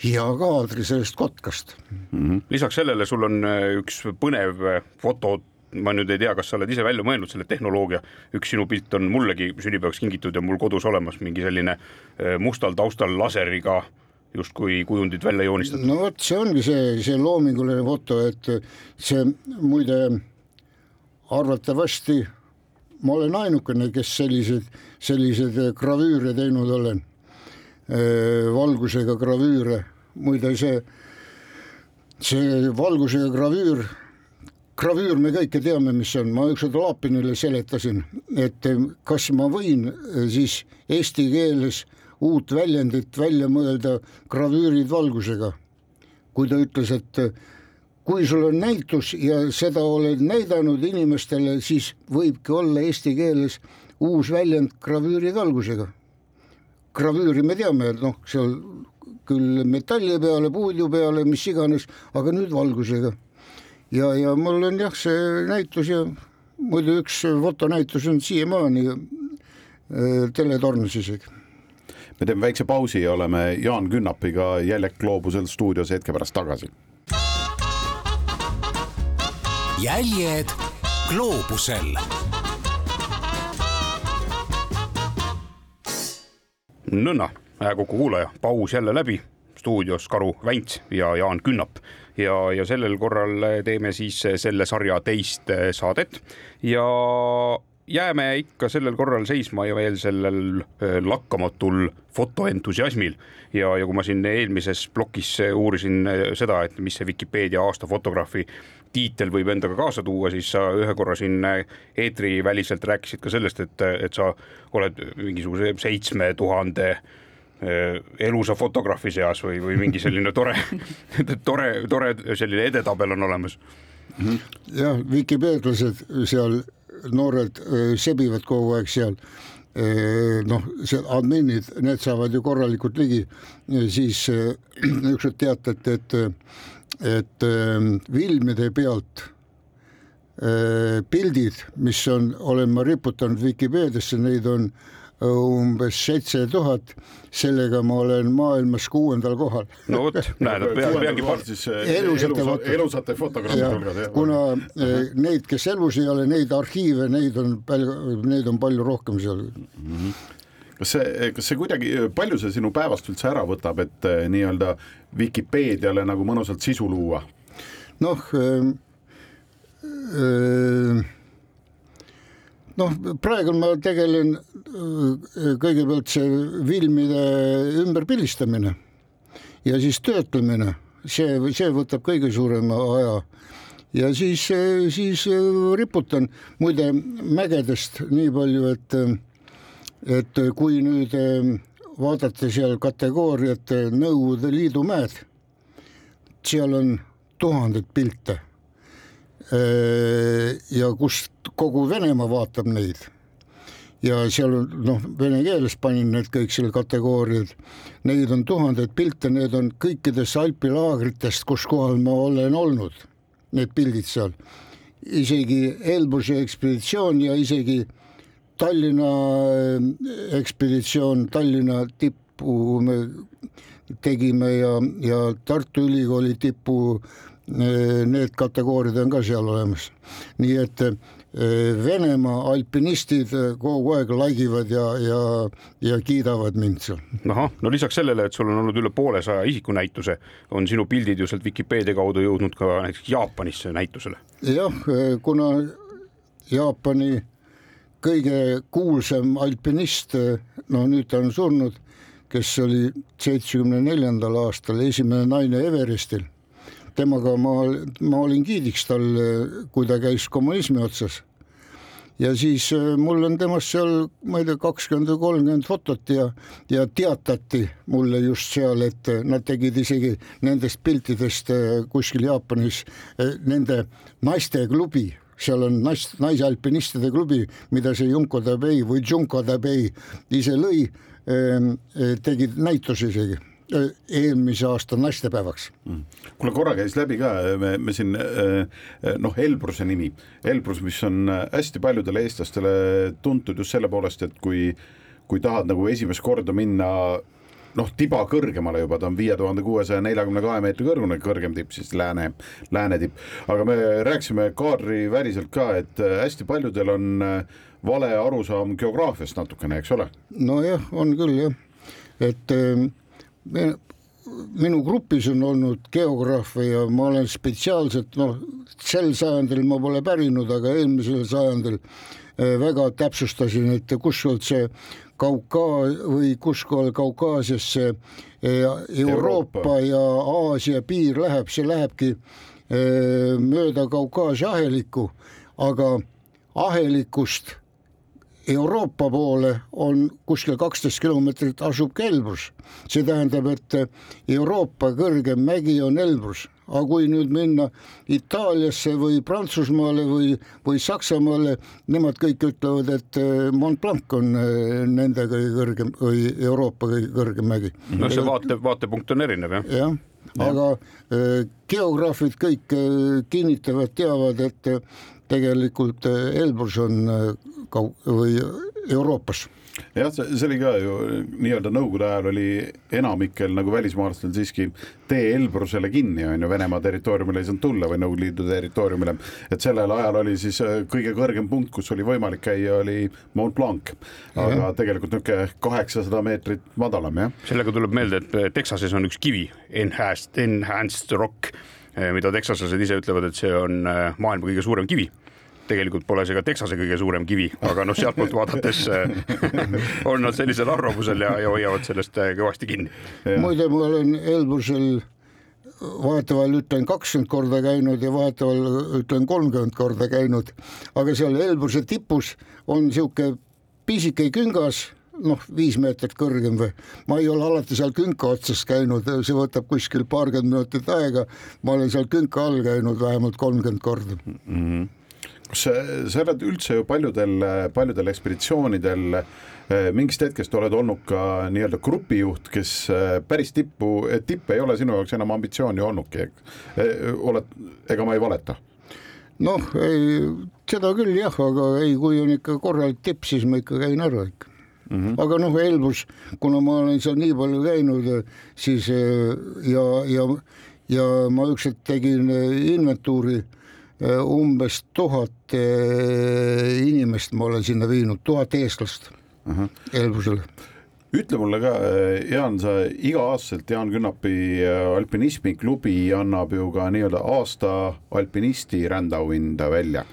hea 0.03 0.25
kaadri 0.39 0.85
sellest 0.87 1.17
kotkast. 1.19 1.75
lisaks 2.49 2.79
sellele 2.79 3.05
sul 3.05 3.27
on 3.27 3.43
äh, 3.47 3.73
üks 3.81 4.03
põnev 4.19 4.63
äh, 4.67 4.81
foto, 5.01 5.37
ma 5.73 5.93
nüüd 5.95 6.11
ei 6.13 6.21
tea, 6.21 6.35
kas 6.35 6.51
sa 6.51 6.57
oled 6.59 6.71
ise 6.71 6.85
välja 6.85 7.05
mõelnud 7.05 7.31
selle 7.31 7.47
tehnoloogia, 7.49 8.01
üks 8.37 8.53
sinu 8.53 8.67
pilt 8.69 8.93
on 8.97 9.09
mullegi 9.11 9.51
sünnipäevaks 9.57 10.03
kingitud 10.03 10.35
ja 10.35 10.43
mul 10.43 10.59
kodus 10.61 10.85
olemas 10.89 11.19
mingi 11.21 11.45
selline 11.45 11.77
äh, 11.77 12.37
mustal 12.39 12.77
taustal 12.77 13.17
laseriga 13.17 13.81
justkui 14.33 14.83
kujundid 14.89 15.23
välja 15.23 15.45
joonistatud. 15.45 15.85
no 15.87 15.99
vot, 16.05 16.21
see 16.21 16.37
ongi 16.37 16.63
see, 16.65 16.85
see 17.05 17.17
loominguline 17.21 17.83
foto, 17.85 18.23
et 18.27 18.49
see 18.97 19.25
muide 19.61 19.99
arvatavasti 21.33 22.21
ma 23.03 23.13
olen 23.13 23.35
ainukene, 23.35 23.89
kes 23.93 24.11
selliseid, 24.17 24.67
selliseid 25.03 25.57
gravüüre 25.79 26.33
teinud 26.37 26.69
olen. 26.71 27.01
valgusega 28.55 29.17
gravüüre, 29.19 29.81
muide 30.15 30.53
see, 30.55 30.77
see 32.23 32.69
valgusega 32.77 33.27
gravüür, 33.33 33.83
gravüür 34.77 35.19
me 35.21 35.31
kõike 35.35 35.61
teame, 35.63 35.93
mis 35.93 36.11
see 36.13 36.23
on, 36.23 36.31
ma 36.33 36.47
ükskord 36.51 36.77
Laapinile 36.79 37.35
seletasin, 37.37 38.03
et 38.37 38.67
kas 39.07 39.29
ma 39.35 39.49
võin 39.51 39.89
siis 40.31 40.63
eesti 40.89 41.29
keeles 41.31 41.83
uut 42.23 42.53
väljendit 42.55 43.17
välja 43.17 43.49
mõelda 43.51 43.99
gravüürid 44.31 44.89
valgusega. 44.89 45.53
kui 46.33 46.49
ta 46.49 46.57
ütles, 46.57 46.89
et 46.91 47.19
kui 48.03 48.25
sul 48.25 48.47
on 48.47 48.55
näitus 48.59 49.13
ja 49.13 49.51
seda 49.51 49.83
oled 49.85 50.21
näidanud 50.21 50.81
inimestele, 50.83 51.59
siis 51.61 51.93
võibki 52.09 52.51
olla 52.51 52.81
eesti 52.81 53.13
keeles 53.15 53.59
uus 53.99 54.31
väljend 54.31 54.73
gravüürid 54.81 55.35
valgusega. 55.35 55.87
gravüüri 56.93 57.43
me 57.43 57.55
teame, 57.55 57.89
et 57.89 58.01
noh, 58.01 58.15
seal 58.25 58.57
küll 59.25 59.63
metalli 59.65 60.19
peale, 60.19 60.49
puudu 60.51 60.89
peale, 60.89 61.23
mis 61.25 61.45
iganes, 61.47 61.87
aga 62.13 62.31
nüüd 62.31 62.51
valgusega. 62.51 63.13
ja, 63.93 64.13
ja 64.15 64.35
mul 64.35 64.63
on 64.63 64.79
jah, 64.79 64.93
see 64.97 65.45
näitus 65.47 65.89
ja 65.91 66.01
muidu 66.57 66.97
üks 67.01 67.21
fotonäitus 67.41 68.07
on 68.09 68.21
siiamaani 68.21 68.87
äh, 68.89 68.97
teletornis 70.33 70.95
isegi. 70.95 71.29
me 72.19 72.25
teeme 72.25 72.41
väikse 72.41 72.65
pausi 72.65 73.01
ja 73.01 73.13
oleme 73.13 73.53
Jaan 73.53 73.89
Künnapiga 73.89 74.59
Jäljak 74.59 74.97
Gloobusel 74.99 75.45
stuudios 75.45 75.91
hetke 75.91 76.13
pärast 76.13 76.33
tagasi. 76.33 76.71
jäljed 79.83 80.49
gloobusel 81.09 81.93
nõnna, 86.93 87.29
Kuku 87.75 87.97
kuulaja, 87.97 88.29
paus 88.41 88.73
jälle 88.73 88.93
läbi, 88.93 89.21
stuudios 89.55 90.07
Karu 90.07 90.35
Väints 90.45 90.81
ja 90.91 91.15
Jaan 91.15 91.39
Künnap 91.41 91.79
ja, 92.17 92.35
ja 92.55 92.65
sellel 92.65 92.97
korral 93.01 93.63
teeme 93.65 93.91
siis 93.91 94.21
selle 94.35 94.65
sarja 94.65 94.99
teist 95.05 95.51
saadet. 95.71 96.21
Ja 96.63 96.87
jääme 97.87 98.37
ikka 98.37 98.69
sellel 98.69 98.95
korral 98.95 99.25
seisma 99.25 99.65
ja 99.65 99.75
veel 99.75 99.97
sellel 99.99 100.61
äh, 100.61 100.97
lakkamatul 101.05 101.89
fotoentusiasmil. 102.15 103.15
Ja, 103.53 103.77
ja 103.77 103.85
kui 103.85 103.95
ma 103.95 104.03
siin 104.03 104.25
eelmises 104.25 104.87
plokis 104.93 105.35
uurisin 105.53 106.07
äh, 106.07 106.23
seda, 106.37 106.63
et 106.63 106.79
mis 106.79 106.95
see 106.97 107.07
Vikipeedia 107.07 107.61
aasta 107.61 107.87
fotograafi 107.87 108.45
tiitel 108.93 109.33
võib 109.33 109.49
endaga 109.49 109.75
kaasa 109.75 110.03
tuua, 110.05 110.29
siis 110.31 110.51
sa 110.53 110.67
ühe 110.77 110.95
korra 110.95 111.15
siin 111.19 111.43
äh, 111.45 111.65
eetriväliselt 111.97 112.83
rääkisid 112.83 113.21
ka 113.23 113.33
sellest, 113.33 113.59
et, 113.59 113.85
et 114.07 114.13
sa 114.13 114.31
oled 114.73 115.03
mingisuguse 115.17 115.73
seitsme 115.81 116.33
tuhande 116.39 116.89
äh, 116.95 117.03
elusa 118.19 118.55
fotograafi 118.55 119.11
seas 119.13 119.43
või, 119.45 119.59
või 119.63 119.77
mingi 119.79 120.01
selline 120.01 120.33
tore, 120.35 120.55
tore, 121.47 121.69
tore 121.89 122.13
selline 122.35 122.69
edetabel 122.71 123.15
on 123.15 123.27
olemas. 123.29 123.57
jah, 124.73 124.99
vikipeedlased 125.09 126.03
seal, 126.29 126.61
noored 127.11 127.59
öö, 127.65 127.97
sebivad 127.97 128.45
kogu 128.47 128.77
aeg 128.77 128.91
seal. 128.91 129.17
noh, 130.45 130.65
see 130.85 130.99
adminid, 131.09 131.65
need 131.81 131.97
saavad 131.97 132.33
ju 132.35 132.43
korralikult 132.45 132.97
ligi, 133.01 133.23
siis 133.89 134.19
ükskord 134.29 135.39
teatati, 135.41 135.95
et, 135.97 136.13
et 137.01 137.45
öö, 137.47 137.79
filmide 138.05 138.69
pealt 138.69 139.29
pildid, 141.13 141.57
mis 141.77 141.99
on, 142.09 142.31
olen 142.39 142.71
ma 142.73 142.83
riputanud 142.83 143.41
Vikipeediasse, 143.41 144.17
neid 144.17 144.45
on 144.49 144.71
umbes 145.23 145.95
seitse 146.05 146.43
tuhat, 146.51 146.93
sellega 147.33 147.79
ma 147.85 148.01
olen 148.03 148.27
maailmas 148.35 148.89
kuuendal 148.91 149.35
kohal 149.39 149.65
no 149.93 150.01
vot, 150.05 150.17
näed, 150.43 150.65
peangi 150.75 151.23
par-, 151.25 151.41
siis 151.47 151.63
Elusate 151.71 152.43
foto- 152.43 152.73
elusate 152.75 153.15
fotogrammide 153.17 153.63
ja 153.63 153.71
hulgas. 153.71 154.11
kuna 154.15 154.41
eh, 154.75 155.09
neid, 155.15 155.47
kes 155.49 155.67
elus 155.73 155.97
ei 156.01 156.09
ole, 156.11 156.27
neid 156.29 156.51
arhiive, 156.53 157.07
neid 157.13 157.37
on 157.41 157.55
palju, 157.65 158.19
neid 158.27 158.47
on 158.51 158.59
palju 158.61 158.85
rohkem 158.87 159.19
seal. 159.23 159.45
kas 160.77 160.93
see, 160.97 161.31
kas 161.37 161.47
see 161.51 161.57
kuidagi, 161.61 161.93
palju 162.15 162.37
see 162.41 162.53
sinu 162.59 162.73
päevast 162.75 163.07
üldse 163.13 163.31
ära 163.31 163.45
võtab, 163.47 163.79
et 163.85 164.09
eh, 164.11 164.25
nii-öelda 164.33 164.75
Vikipeediale 165.17 166.03
nagu 166.09 166.25
mõnusalt 166.25 166.61
sisu 166.65 166.89
luua? 166.89 167.23
noh, 168.03 168.19
noh, 172.79 172.95
praegu 173.21 173.53
ma 173.57 173.73
tegelen 173.81 174.35
öö, 174.37 175.57
kõigepealt 175.61 176.13
see 176.13 176.29
filmide 176.67 177.25
ümberpildistamine 177.83 178.73
ja 179.67 179.79
siis 179.81 179.99
töötlemine, 180.03 180.73
see, 181.05 181.37
see 181.53 181.69
võtab 181.75 182.03
kõige 182.05 182.31
suurema 182.33 182.79
aja 182.97 183.13
ja 183.93 184.13
siis, 184.15 184.47
siis 184.95 185.27
öö, 185.29 185.75
riputan, 185.79 186.29
muide 186.59 186.89
mägedest 186.93 188.03
nii 188.09 188.31
palju, 188.33 188.73
et 188.73 188.99
et 190.03 190.39
kui 190.57 190.81
nüüd 190.83 191.13
vaadata 191.95 192.49
seal 192.51 192.75
kategooriat 192.81 193.71
Nõukogude 193.93 194.49
Liidu 194.51 194.83
mäed, 194.83 195.13
seal 196.43 196.73
on 196.75 196.97
tuhandeid 197.39 197.87
pilte. 197.93 198.39
Ja 199.51 200.87
kust 200.97 201.51
kogu 201.59 201.87
Venemaa 201.89 202.29
vaatab 202.29 202.69
neid? 202.71 203.01
Ja 204.03 204.17
seal 204.27 204.51
on 204.57 204.71
noh, 204.83 205.03
vene 205.19 205.39
keeles 205.45 205.77
panin 205.79 206.09
need 206.11 206.27
kõik 206.31 206.51
selle 206.51 206.73
kategooriad, 206.75 207.53
neid 208.03 208.31
on 208.35 208.43
tuhandeid 208.43 208.91
pilte, 208.97 209.31
need 209.31 209.55
on 209.55 209.69
kõikidest 209.79 210.35
alpilaagritest, 210.41 211.45
kus 211.47 211.63
kohal 211.71 212.01
ma 212.03 212.11
olen 212.25 212.57
olnud, 212.59 212.97
need 213.55 213.71
pildid 213.75 214.09
seal, 214.09 214.33
isegi 215.07 215.61
Elbruse 215.95 216.35
ekspeditsioon 216.43 217.21
ja 217.23 217.37
isegi 217.39 217.79
Tallinna 218.59 219.13
äh, 219.55 220.37
ekspeditsioon, 220.39 221.29
Tallinna 221.31 221.85
tippu 221.97 222.81
me 222.83 222.97
tegime 224.03 224.51
ja, 224.57 224.73
ja 225.03 225.19
Tartu 225.45 225.87
Ülikooli 225.87 226.35
tipu 226.39 227.01
need 227.47 228.31
kategooriad 228.39 228.97
on 229.03 229.09
ka 229.11 229.23
seal 229.23 229.47
olemas. 229.47 229.91
nii 230.39 230.55
et 230.63 230.87
Venemaa 231.83 232.51
alpinistid 232.51 233.31
kogu 233.57 233.95
aeg 233.95 234.11
laigivad 234.13 234.69
ja, 234.69 234.83
ja, 235.01 235.21
ja 235.81 235.97
kiidavad 236.05 236.55
mind 236.55 236.83
seal. 236.85 236.99
ahah, 237.29 237.49
no 237.61 237.71
lisaks 237.73 237.97
sellele, 237.97 238.27
et 238.29 238.37
sul 238.37 238.51
on 238.51 238.61
olnud 238.61 238.77
üle 238.77 238.91
poolesaja 238.93 239.41
isikunäituse, 239.49 240.17
on 240.51 240.67
sinu 240.69 240.85
pildid 240.85 241.19
ju 241.19 241.27
sealt 241.27 241.43
Vikipeedia 241.43 241.97
kaudu 241.97 242.21
jõudnud 242.21 242.53
ka 242.55 242.83
näiteks 242.85 243.09
Jaapanisse 243.09 243.73
näitusele. 243.73 244.17
jah, 244.45 244.77
kuna 245.25 245.49
Jaapani 246.51 247.23
kõige 248.03 248.61
kuulsam 248.71 249.37
alpinist, 249.41 250.13
no 250.69 250.85
nüüd 250.91 251.07
ta 251.09 251.21
on 251.23 251.31
surnud, 251.33 251.79
kes 252.29 252.51
oli 252.63 252.89
seitsmekümne 253.21 253.81
neljandal 253.85 254.37
aastal 254.47 254.81
esimene 254.85 255.25
naine 255.29 255.61
Everestil. 255.67 256.25
Temaga 256.95 257.35
ma, 257.37 257.53
ma 258.01 258.23
olin 258.23 258.43
giidiks 258.45 258.87
tal, 258.89 259.05
kui 259.73 259.87
ta 259.89 259.99
käis 260.01 260.27
kommunismi 260.31 260.81
otsas. 260.83 261.21
ja 262.19 262.29
siis 262.37 262.67
äh, 262.73 262.93
mul 262.97 263.23
on 263.25 263.37
temast 263.41 263.73
seal, 263.73 264.07
ma 264.29 264.39
ei 264.39 264.45
tea, 264.45 264.57
kakskümmend 264.61 265.09
või 265.09 265.19
kolmkümmend 265.23 265.65
fotot 265.65 266.09
ja, 266.13 266.27
ja 266.69 266.85
teatati 266.85 267.63
mulle 267.89 268.19
just 268.21 268.53
seal, 268.53 268.85
et 268.85 269.09
äh, 269.09 269.23
nad 269.25 269.43
tegid 269.45 269.77
isegi 269.81 270.13
nendest 270.45 270.83
piltidest 270.83 271.49
äh, 271.49 271.81
kuskil 271.89 272.27
Jaapanis 272.29 272.83
nende 273.45 273.87
naisteklubi 274.21 275.07
seal 275.37 275.65
on 275.65 275.81
naist, 275.83 276.19
naisalpinistide 276.21 277.09
klubi, 277.11 277.41
mida 277.71 277.95
see 277.97 278.11
Junko 278.13 278.43
Tabei 278.45 278.83
või 278.87 279.01
Junko 279.01 279.41
Tabei 279.43 279.89
ise 280.29 280.53
lõi, 280.55 280.85
tegid 282.23 282.55
näituse 282.59 283.09
isegi 283.09 283.39
eelmise 283.73 284.67
aasta 284.69 284.97
naistepäevaks 284.99 285.69
mm.. 285.85 286.01
kuule, 286.37 286.53
korra 286.55 286.75
käis 286.77 286.97
läbi 286.99 287.17
ka, 287.21 287.33
me, 287.59 287.75
me 287.77 287.93
siin 287.95 288.13
noh, 288.13 289.37
Elbruse 289.37 289.85
nimi, 289.87 290.11
Elbrus, 290.45 290.81
mis 290.85 290.99
on 291.07 291.27
hästi 291.51 291.81
paljudele 291.83 292.23
eestlastele 292.23 292.73
tuntud 293.21 293.57
just 293.57 293.73
selle 293.73 293.89
poolest, 293.89 294.25
et 294.27 294.39
kui, 294.43 294.69
kui 295.27 295.41
tahad 295.43 295.69
nagu 295.71 295.87
esimest 295.91 296.23
korda 296.25 296.55
minna 296.55 296.89
noh, 297.77 297.91
tiba 297.97 298.21
kõrgemale 298.29 298.83
juba, 298.83 298.99
ta 299.01 299.09
on 299.09 299.17
viie 299.17 299.35
tuhande 299.39 299.63
kuuesaja 299.65 300.01
neljakümne 300.05 300.43
kahe 300.45 300.61
meetri 300.63 300.87
kõrgune, 300.87 301.19
kõrgem 301.23 301.55
tipp 301.57 301.73
siis 301.75 301.93
lääne, 301.97 302.31
lääne 302.71 302.99
tipp. 303.01 303.21
aga 303.49 303.65
me 303.67 303.77
rääkisime 304.07 304.49
kaadriväliselt 304.57 305.51
ka, 305.53 305.69
et 305.81 306.01
hästi 306.23 306.47
paljudel 306.49 306.93
on 306.93 307.21
vale 307.85 308.11
arusaam 308.17 308.77
geograafiast 308.79 309.37
natukene, 309.39 309.81
eks 309.81 309.93
ole? 309.95 310.09
nojah, 310.37 310.83
on 310.91 311.15
küll 311.19 311.39
jah, 311.39 311.55
et 312.23 312.57
minu 313.45 314.81
grupis 314.83 315.27
on 315.27 315.43
olnud 315.43 315.87
geograafe 315.91 316.65
ja 316.65 316.83
ma 316.89 317.09
olen 317.11 317.27
spetsiaalselt 317.27 318.15
noh, 318.19 318.37
sel 318.79 319.11
sajandil 319.15 319.63
ma 319.67 319.79
pole 319.83 320.01
pärinud, 320.05 320.51
aga 320.51 320.75
eelmisel 320.79 321.25
sajandil 321.27 321.79
väga 322.37 322.89
täpsustasin, 322.97 323.71
et 323.77 323.97
kuskohalt 324.01 324.45
see 324.47 324.67
Kaukaa 325.23 325.83
või 326.09 326.33
kuskohal 326.41 326.89
Kaukaasias 326.95 327.67
see 327.75 327.91
Euroopa, 328.41 328.97
Euroopa. 328.97 329.75
ja 329.85 329.99
Aasia 329.99 330.81
piir 330.81 331.19
läheb, 331.21 331.51
see 331.53 331.67
lähebki 331.67 332.15
mööda 333.39 333.85
Kaukaasia 333.91 334.55
ahelikku, 334.57 335.11
aga 335.57 335.99
ahelikust 336.55 337.55
Euroopa 338.47 339.09
poole 339.09 339.53
on 339.71 340.09
kuskil 340.27 340.57
kaksteist 340.59 340.99
kilomeetrit 340.99 341.61
asub 341.63 341.93
ka 341.95 342.03
Elbrus. 342.03 342.51
see 342.89 343.03
tähendab, 343.03 343.47
et 343.47 343.75
Euroopa 344.27 344.91
kõrgem 344.97 345.39
mägi 345.45 345.77
on 345.83 345.97
Elbrus, 345.97 346.47
aga 346.67 346.83
kui 346.87 347.07
nüüd 347.07 347.31
minna 347.31 347.69
Itaaliasse 348.11 348.95
või 348.99 349.21
Prantsusmaale 349.23 350.03
või, 350.09 350.33
või 350.65 350.79
Saksamaale, 350.79 351.55
nemad 351.87 352.19
kõik 352.19 352.43
ütlevad, 352.49 352.89
et 352.89 353.21
Mont 353.55 353.79
Blanc 353.81 354.17
on 354.17 354.33
nende 354.91 355.27
kõige 355.31 355.53
kõrgem 355.59 355.93
või 356.01 356.25
Euroopa 356.33 356.89
kõige 356.91 357.13
kõrgem 357.15 357.47
mägi. 357.47 357.71
no 357.95 358.09
see 358.11 358.25
vaate, 358.25 358.59
vaatepunkt 358.59 359.15
on 359.15 359.27
erinev 359.27 359.59
jah. 359.59 359.71
jah, 359.79 359.97
aga 360.43 360.69
äh, 360.73 361.47
geograafid 361.71 362.35
kõik 362.41 362.75
kinnitavad, 363.29 363.95
teavad, 363.95 364.39
et 364.43 364.73
tegelikult 365.31 366.05
Elbrus 366.11 366.77
on 366.83 367.07
või 367.81 368.37
Euroopas 368.91 369.47
jah, 369.95 370.11
see 370.13 370.45
oli 370.47 370.57
ka 370.61 370.73
ju 370.81 370.95
nii-öelda 371.31 371.71
nõukogude 371.73 372.07
ajal 372.07 372.29
oli 372.33 372.47
enamikel 372.93 373.53
nagu 373.57 373.73
välismaalastel 373.73 374.33
siiski 374.35 374.67
tee 375.09 375.33
Elbrusele 375.33 375.89
kinni 375.93 376.25
on 376.27 376.45
ju, 376.45 376.49
Venemaa 376.49 376.81
territooriumile 376.83 377.41
ei 377.41 377.47
saanud 377.47 377.63
tulla 377.63 377.89
või 377.89 378.01
Nõukogude 378.03 378.25
Liidu 378.27 378.47
territooriumile. 378.47 379.15
et 379.51 379.65
sellel 379.65 379.91
ajal 379.97 380.19
oli 380.21 380.35
siis 380.37 380.61
äh, 380.61 380.75
kõige 380.89 381.15
kõrgem 381.17 381.49
punkt, 381.49 381.71
kus 381.73 381.91
oli 381.95 382.05
võimalik 382.05 382.43
käia, 382.45 382.77
oli 382.83 383.09
Mont 383.39 383.55
Blanc, 383.57 383.93
aga 384.35 384.59
ja. 384.69 384.71
tegelikult 384.77 385.17
niisugune 385.17 385.49
kaheksasada 385.63 386.21
meetrit 386.25 386.65
madalam 386.77 387.23
jah. 387.25 387.35
sellega 387.49 387.73
tuleb 387.73 387.97
meelde, 387.97 388.21
et 388.21 388.53
Texases 388.53 388.93
on 388.93 389.09
üks 389.09 389.17
kivi, 389.21 389.47
enhanced, 389.69 390.37
enhanced 390.41 391.17
rock, 391.17 391.53
äh, 391.97 392.11
mida 392.13 392.31
teksaslased 392.33 392.81
ise 392.81 393.01
ütlevad, 393.01 393.29
et 393.29 393.41
see 393.41 393.53
on 393.57 393.83
äh, 393.89 394.05
maailma 394.21 394.51
kõige 394.51 394.65
suurem 394.65 394.89
kivi 394.89 395.09
tegelikult 395.67 396.05
pole 396.07 396.25
see 396.27 396.37
ka 396.37 396.43
Texase 396.45 396.77
kõige 396.79 396.97
suurem 396.99 397.25
kivi, 397.29 397.47
aga 397.69 397.85
noh, 397.87 397.97
sealtpoolt 397.97 398.35
vaadates 398.39 398.83
äh, 398.91 399.13
on 400.09 400.23
nad 400.25 400.35
sellisel 400.37 400.69
arvamusel 400.73 401.23
ja, 401.23 401.35
ja 401.43 401.51
hoiavad 401.53 401.85
sellest 401.87 402.19
äh, 402.21 402.33
kõvasti 402.39 402.69
kinni. 402.69 402.91
muide, 403.41 403.69
ma 403.71 403.87
olen 403.89 404.15
Elbrusel 404.19 405.01
vahetevahel 405.83 406.59
ütlen 406.61 406.85
kakskümmend 406.87 407.29
korda 407.31 407.59
käinud 407.63 408.03
ja 408.03 408.11
vahetevahel 408.13 408.99
ütlen 409.01 409.27
kolmkümmend 409.27 409.75
korda 409.75 410.07
käinud, 410.11 410.51
aga 410.95 411.15
seal 411.17 411.39
Elbruse 411.41 411.83
tipus 411.87 412.35
on 412.67 412.87
niisugune 412.87 413.37
pisike 413.85 414.29
küngas 414.31 414.85
noh, 415.21 415.41
viis 415.55 415.77
meetrit 415.81 416.15
kõrgem 416.17 416.57
või, 416.57 416.71
ma 417.09 417.19
ei 417.21 417.27
ole 417.29 417.45
alati 417.45 417.77
seal 417.77 417.93
künka 417.95 418.31
otsas 418.37 418.63
käinud, 418.69 419.07
see 419.25 419.35
võtab 419.37 419.67
kuskil 419.69 420.07
paarkümmend 420.09 420.55
minutit 420.55 420.89
aega, 420.89 421.27
ma 421.61 421.77
olen 421.77 421.91
seal 421.93 422.09
künka 422.11 422.47
all 422.47 422.63
käinud 422.65 422.99
vähemalt 423.01 423.37
kolmkümmend 423.37 423.83
korda. 423.83 424.17
Mm. 424.25 424.41
-hmm 424.45 424.91
kas 425.53 425.67
sa 426.13 426.23
oled 426.23 426.43
üldse 426.47 426.79
ju 426.79 426.85
paljudel, 426.89 427.37
paljudel 427.73 428.09
ekspeditsioonidel 428.09 429.17
eh, 429.19 429.89
mingist 429.95 430.23
hetkest 430.25 430.53
oled 430.57 430.73
olnud 430.73 431.03
ka 431.09 431.49
nii-öelda 431.53 431.79
grupijuht, 431.83 432.49
kes 432.53 432.73
eh, 432.93 433.17
päris 433.27 433.53
tippu, 433.53 434.07
tipp 434.27 434.49
ei 434.53 434.63
ole 434.63 434.77
sinu 434.79 434.97
jaoks 434.97 435.13
enam 435.17 435.35
ambitsiooni 435.35 435.83
olnudki, 435.83 436.29
eh, 436.81 437.11
oled, 437.13 437.53
ega 437.89 438.07
ma 438.07 438.17
ei 438.17 438.23
valeta? 438.23 438.57
noh, 439.43 439.63
seda 440.69 440.93
küll 440.95 441.17
jah, 441.17 441.33
aga 441.45 441.63
ei, 441.81 441.95
kui 441.99 442.19
on 442.21 442.29
ikka 442.31 442.59
korralik 442.63 443.01
tipp, 443.03 443.25
siis 443.27 443.43
ma 443.49 443.59
ikka 443.59 443.81
käin 443.85 444.01
ära 444.01 444.27
ikka 444.29 444.51
Mm 444.93 444.99
-hmm. 444.99 445.21
aga 445.23 445.37
noh, 445.39 445.55
Elbrus, 445.57 446.03
kuna 446.39 446.59
ma 446.61 446.73
olen 446.83 446.99
seal 447.01 447.15
nii 447.15 447.33
palju 447.33 447.61
käinud, 447.63 448.25
siis 448.55 448.87
ja, 449.63 449.85
ja, 450.05 450.23
ja 450.89 451.05
ma 451.31 451.47
ükskord 451.49 451.79
tegin 451.87 452.29
inventuuri 452.29 453.39
umbes 454.03 454.83
tuhat 454.93 455.55
äh, 455.55 456.81
inimest 456.83 457.33
ma 457.33 457.45
olen 457.45 457.63
sinna 457.63 457.87
viinud, 457.89 458.19
tuhat 458.23 458.53
eestlast 458.55 459.09
uh 459.45 459.57
-huh. 459.57 459.69
Elbrusele 459.93 460.43
ütle 461.13 461.37
mulle 461.37 461.59
ka, 461.61 461.71
äh, 461.77 462.31
Jaan, 462.31 462.59
sa 462.59 462.85
iga-aastaselt 462.89 463.69
Jaan 463.69 463.91
Künnapi 463.91 464.65
alpinismiklubi 464.97 466.13
annab 466.13 466.53
ju 466.53 466.71
ka 466.71 466.89
nii-öelda 466.89 467.21
aasta 467.21 467.93
alpinisti 468.11 468.87
rändauhinda 468.89 469.69
välja. 469.71 470.05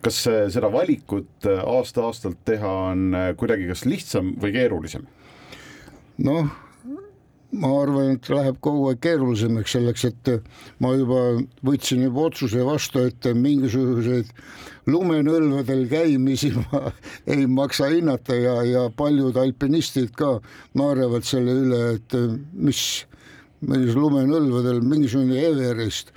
kas 0.00 0.28
seda 0.52 0.72
valikut 0.72 1.46
aasta-aastalt 1.66 2.36
teha 2.44 2.68
on 2.68 3.16
kuidagi 3.36 3.66
kas 3.66 3.84
lihtsam 3.84 4.34
või 4.40 4.52
keerulisem? 4.52 5.06
noh 6.18 6.67
ma 7.52 7.70
arvan, 7.82 8.10
et 8.16 8.28
läheb 8.28 8.58
kogu 8.64 8.90
aeg 8.90 9.00
keerulisemaks 9.04 9.72
selleks, 9.76 10.04
et 10.10 10.30
ma 10.84 10.92
juba 10.96 11.20
võtsin 11.64 12.04
juba 12.04 12.26
otsuse 12.28 12.64
vastu, 12.66 13.06
et 13.08 13.28
mingisuguseid 13.34 14.32
lumenõlvadel 14.88 15.86
käimisi 15.88 16.52
ma 16.60 16.92
ei 17.26 17.46
maksa 17.48 17.88
hinnata 17.92 18.36
ja, 18.36 18.54
ja 18.68 18.86
paljud 18.96 19.36
alpinistid 19.40 20.12
ka 20.18 20.36
naeravad 20.76 21.24
selle 21.28 21.56
üle, 21.64 21.82
et 21.96 22.18
mis, 22.52 22.82
mis 23.64 23.96
lumenõlvadel 23.96 24.82
mingisugune 24.84 25.40
Everest 25.48 26.12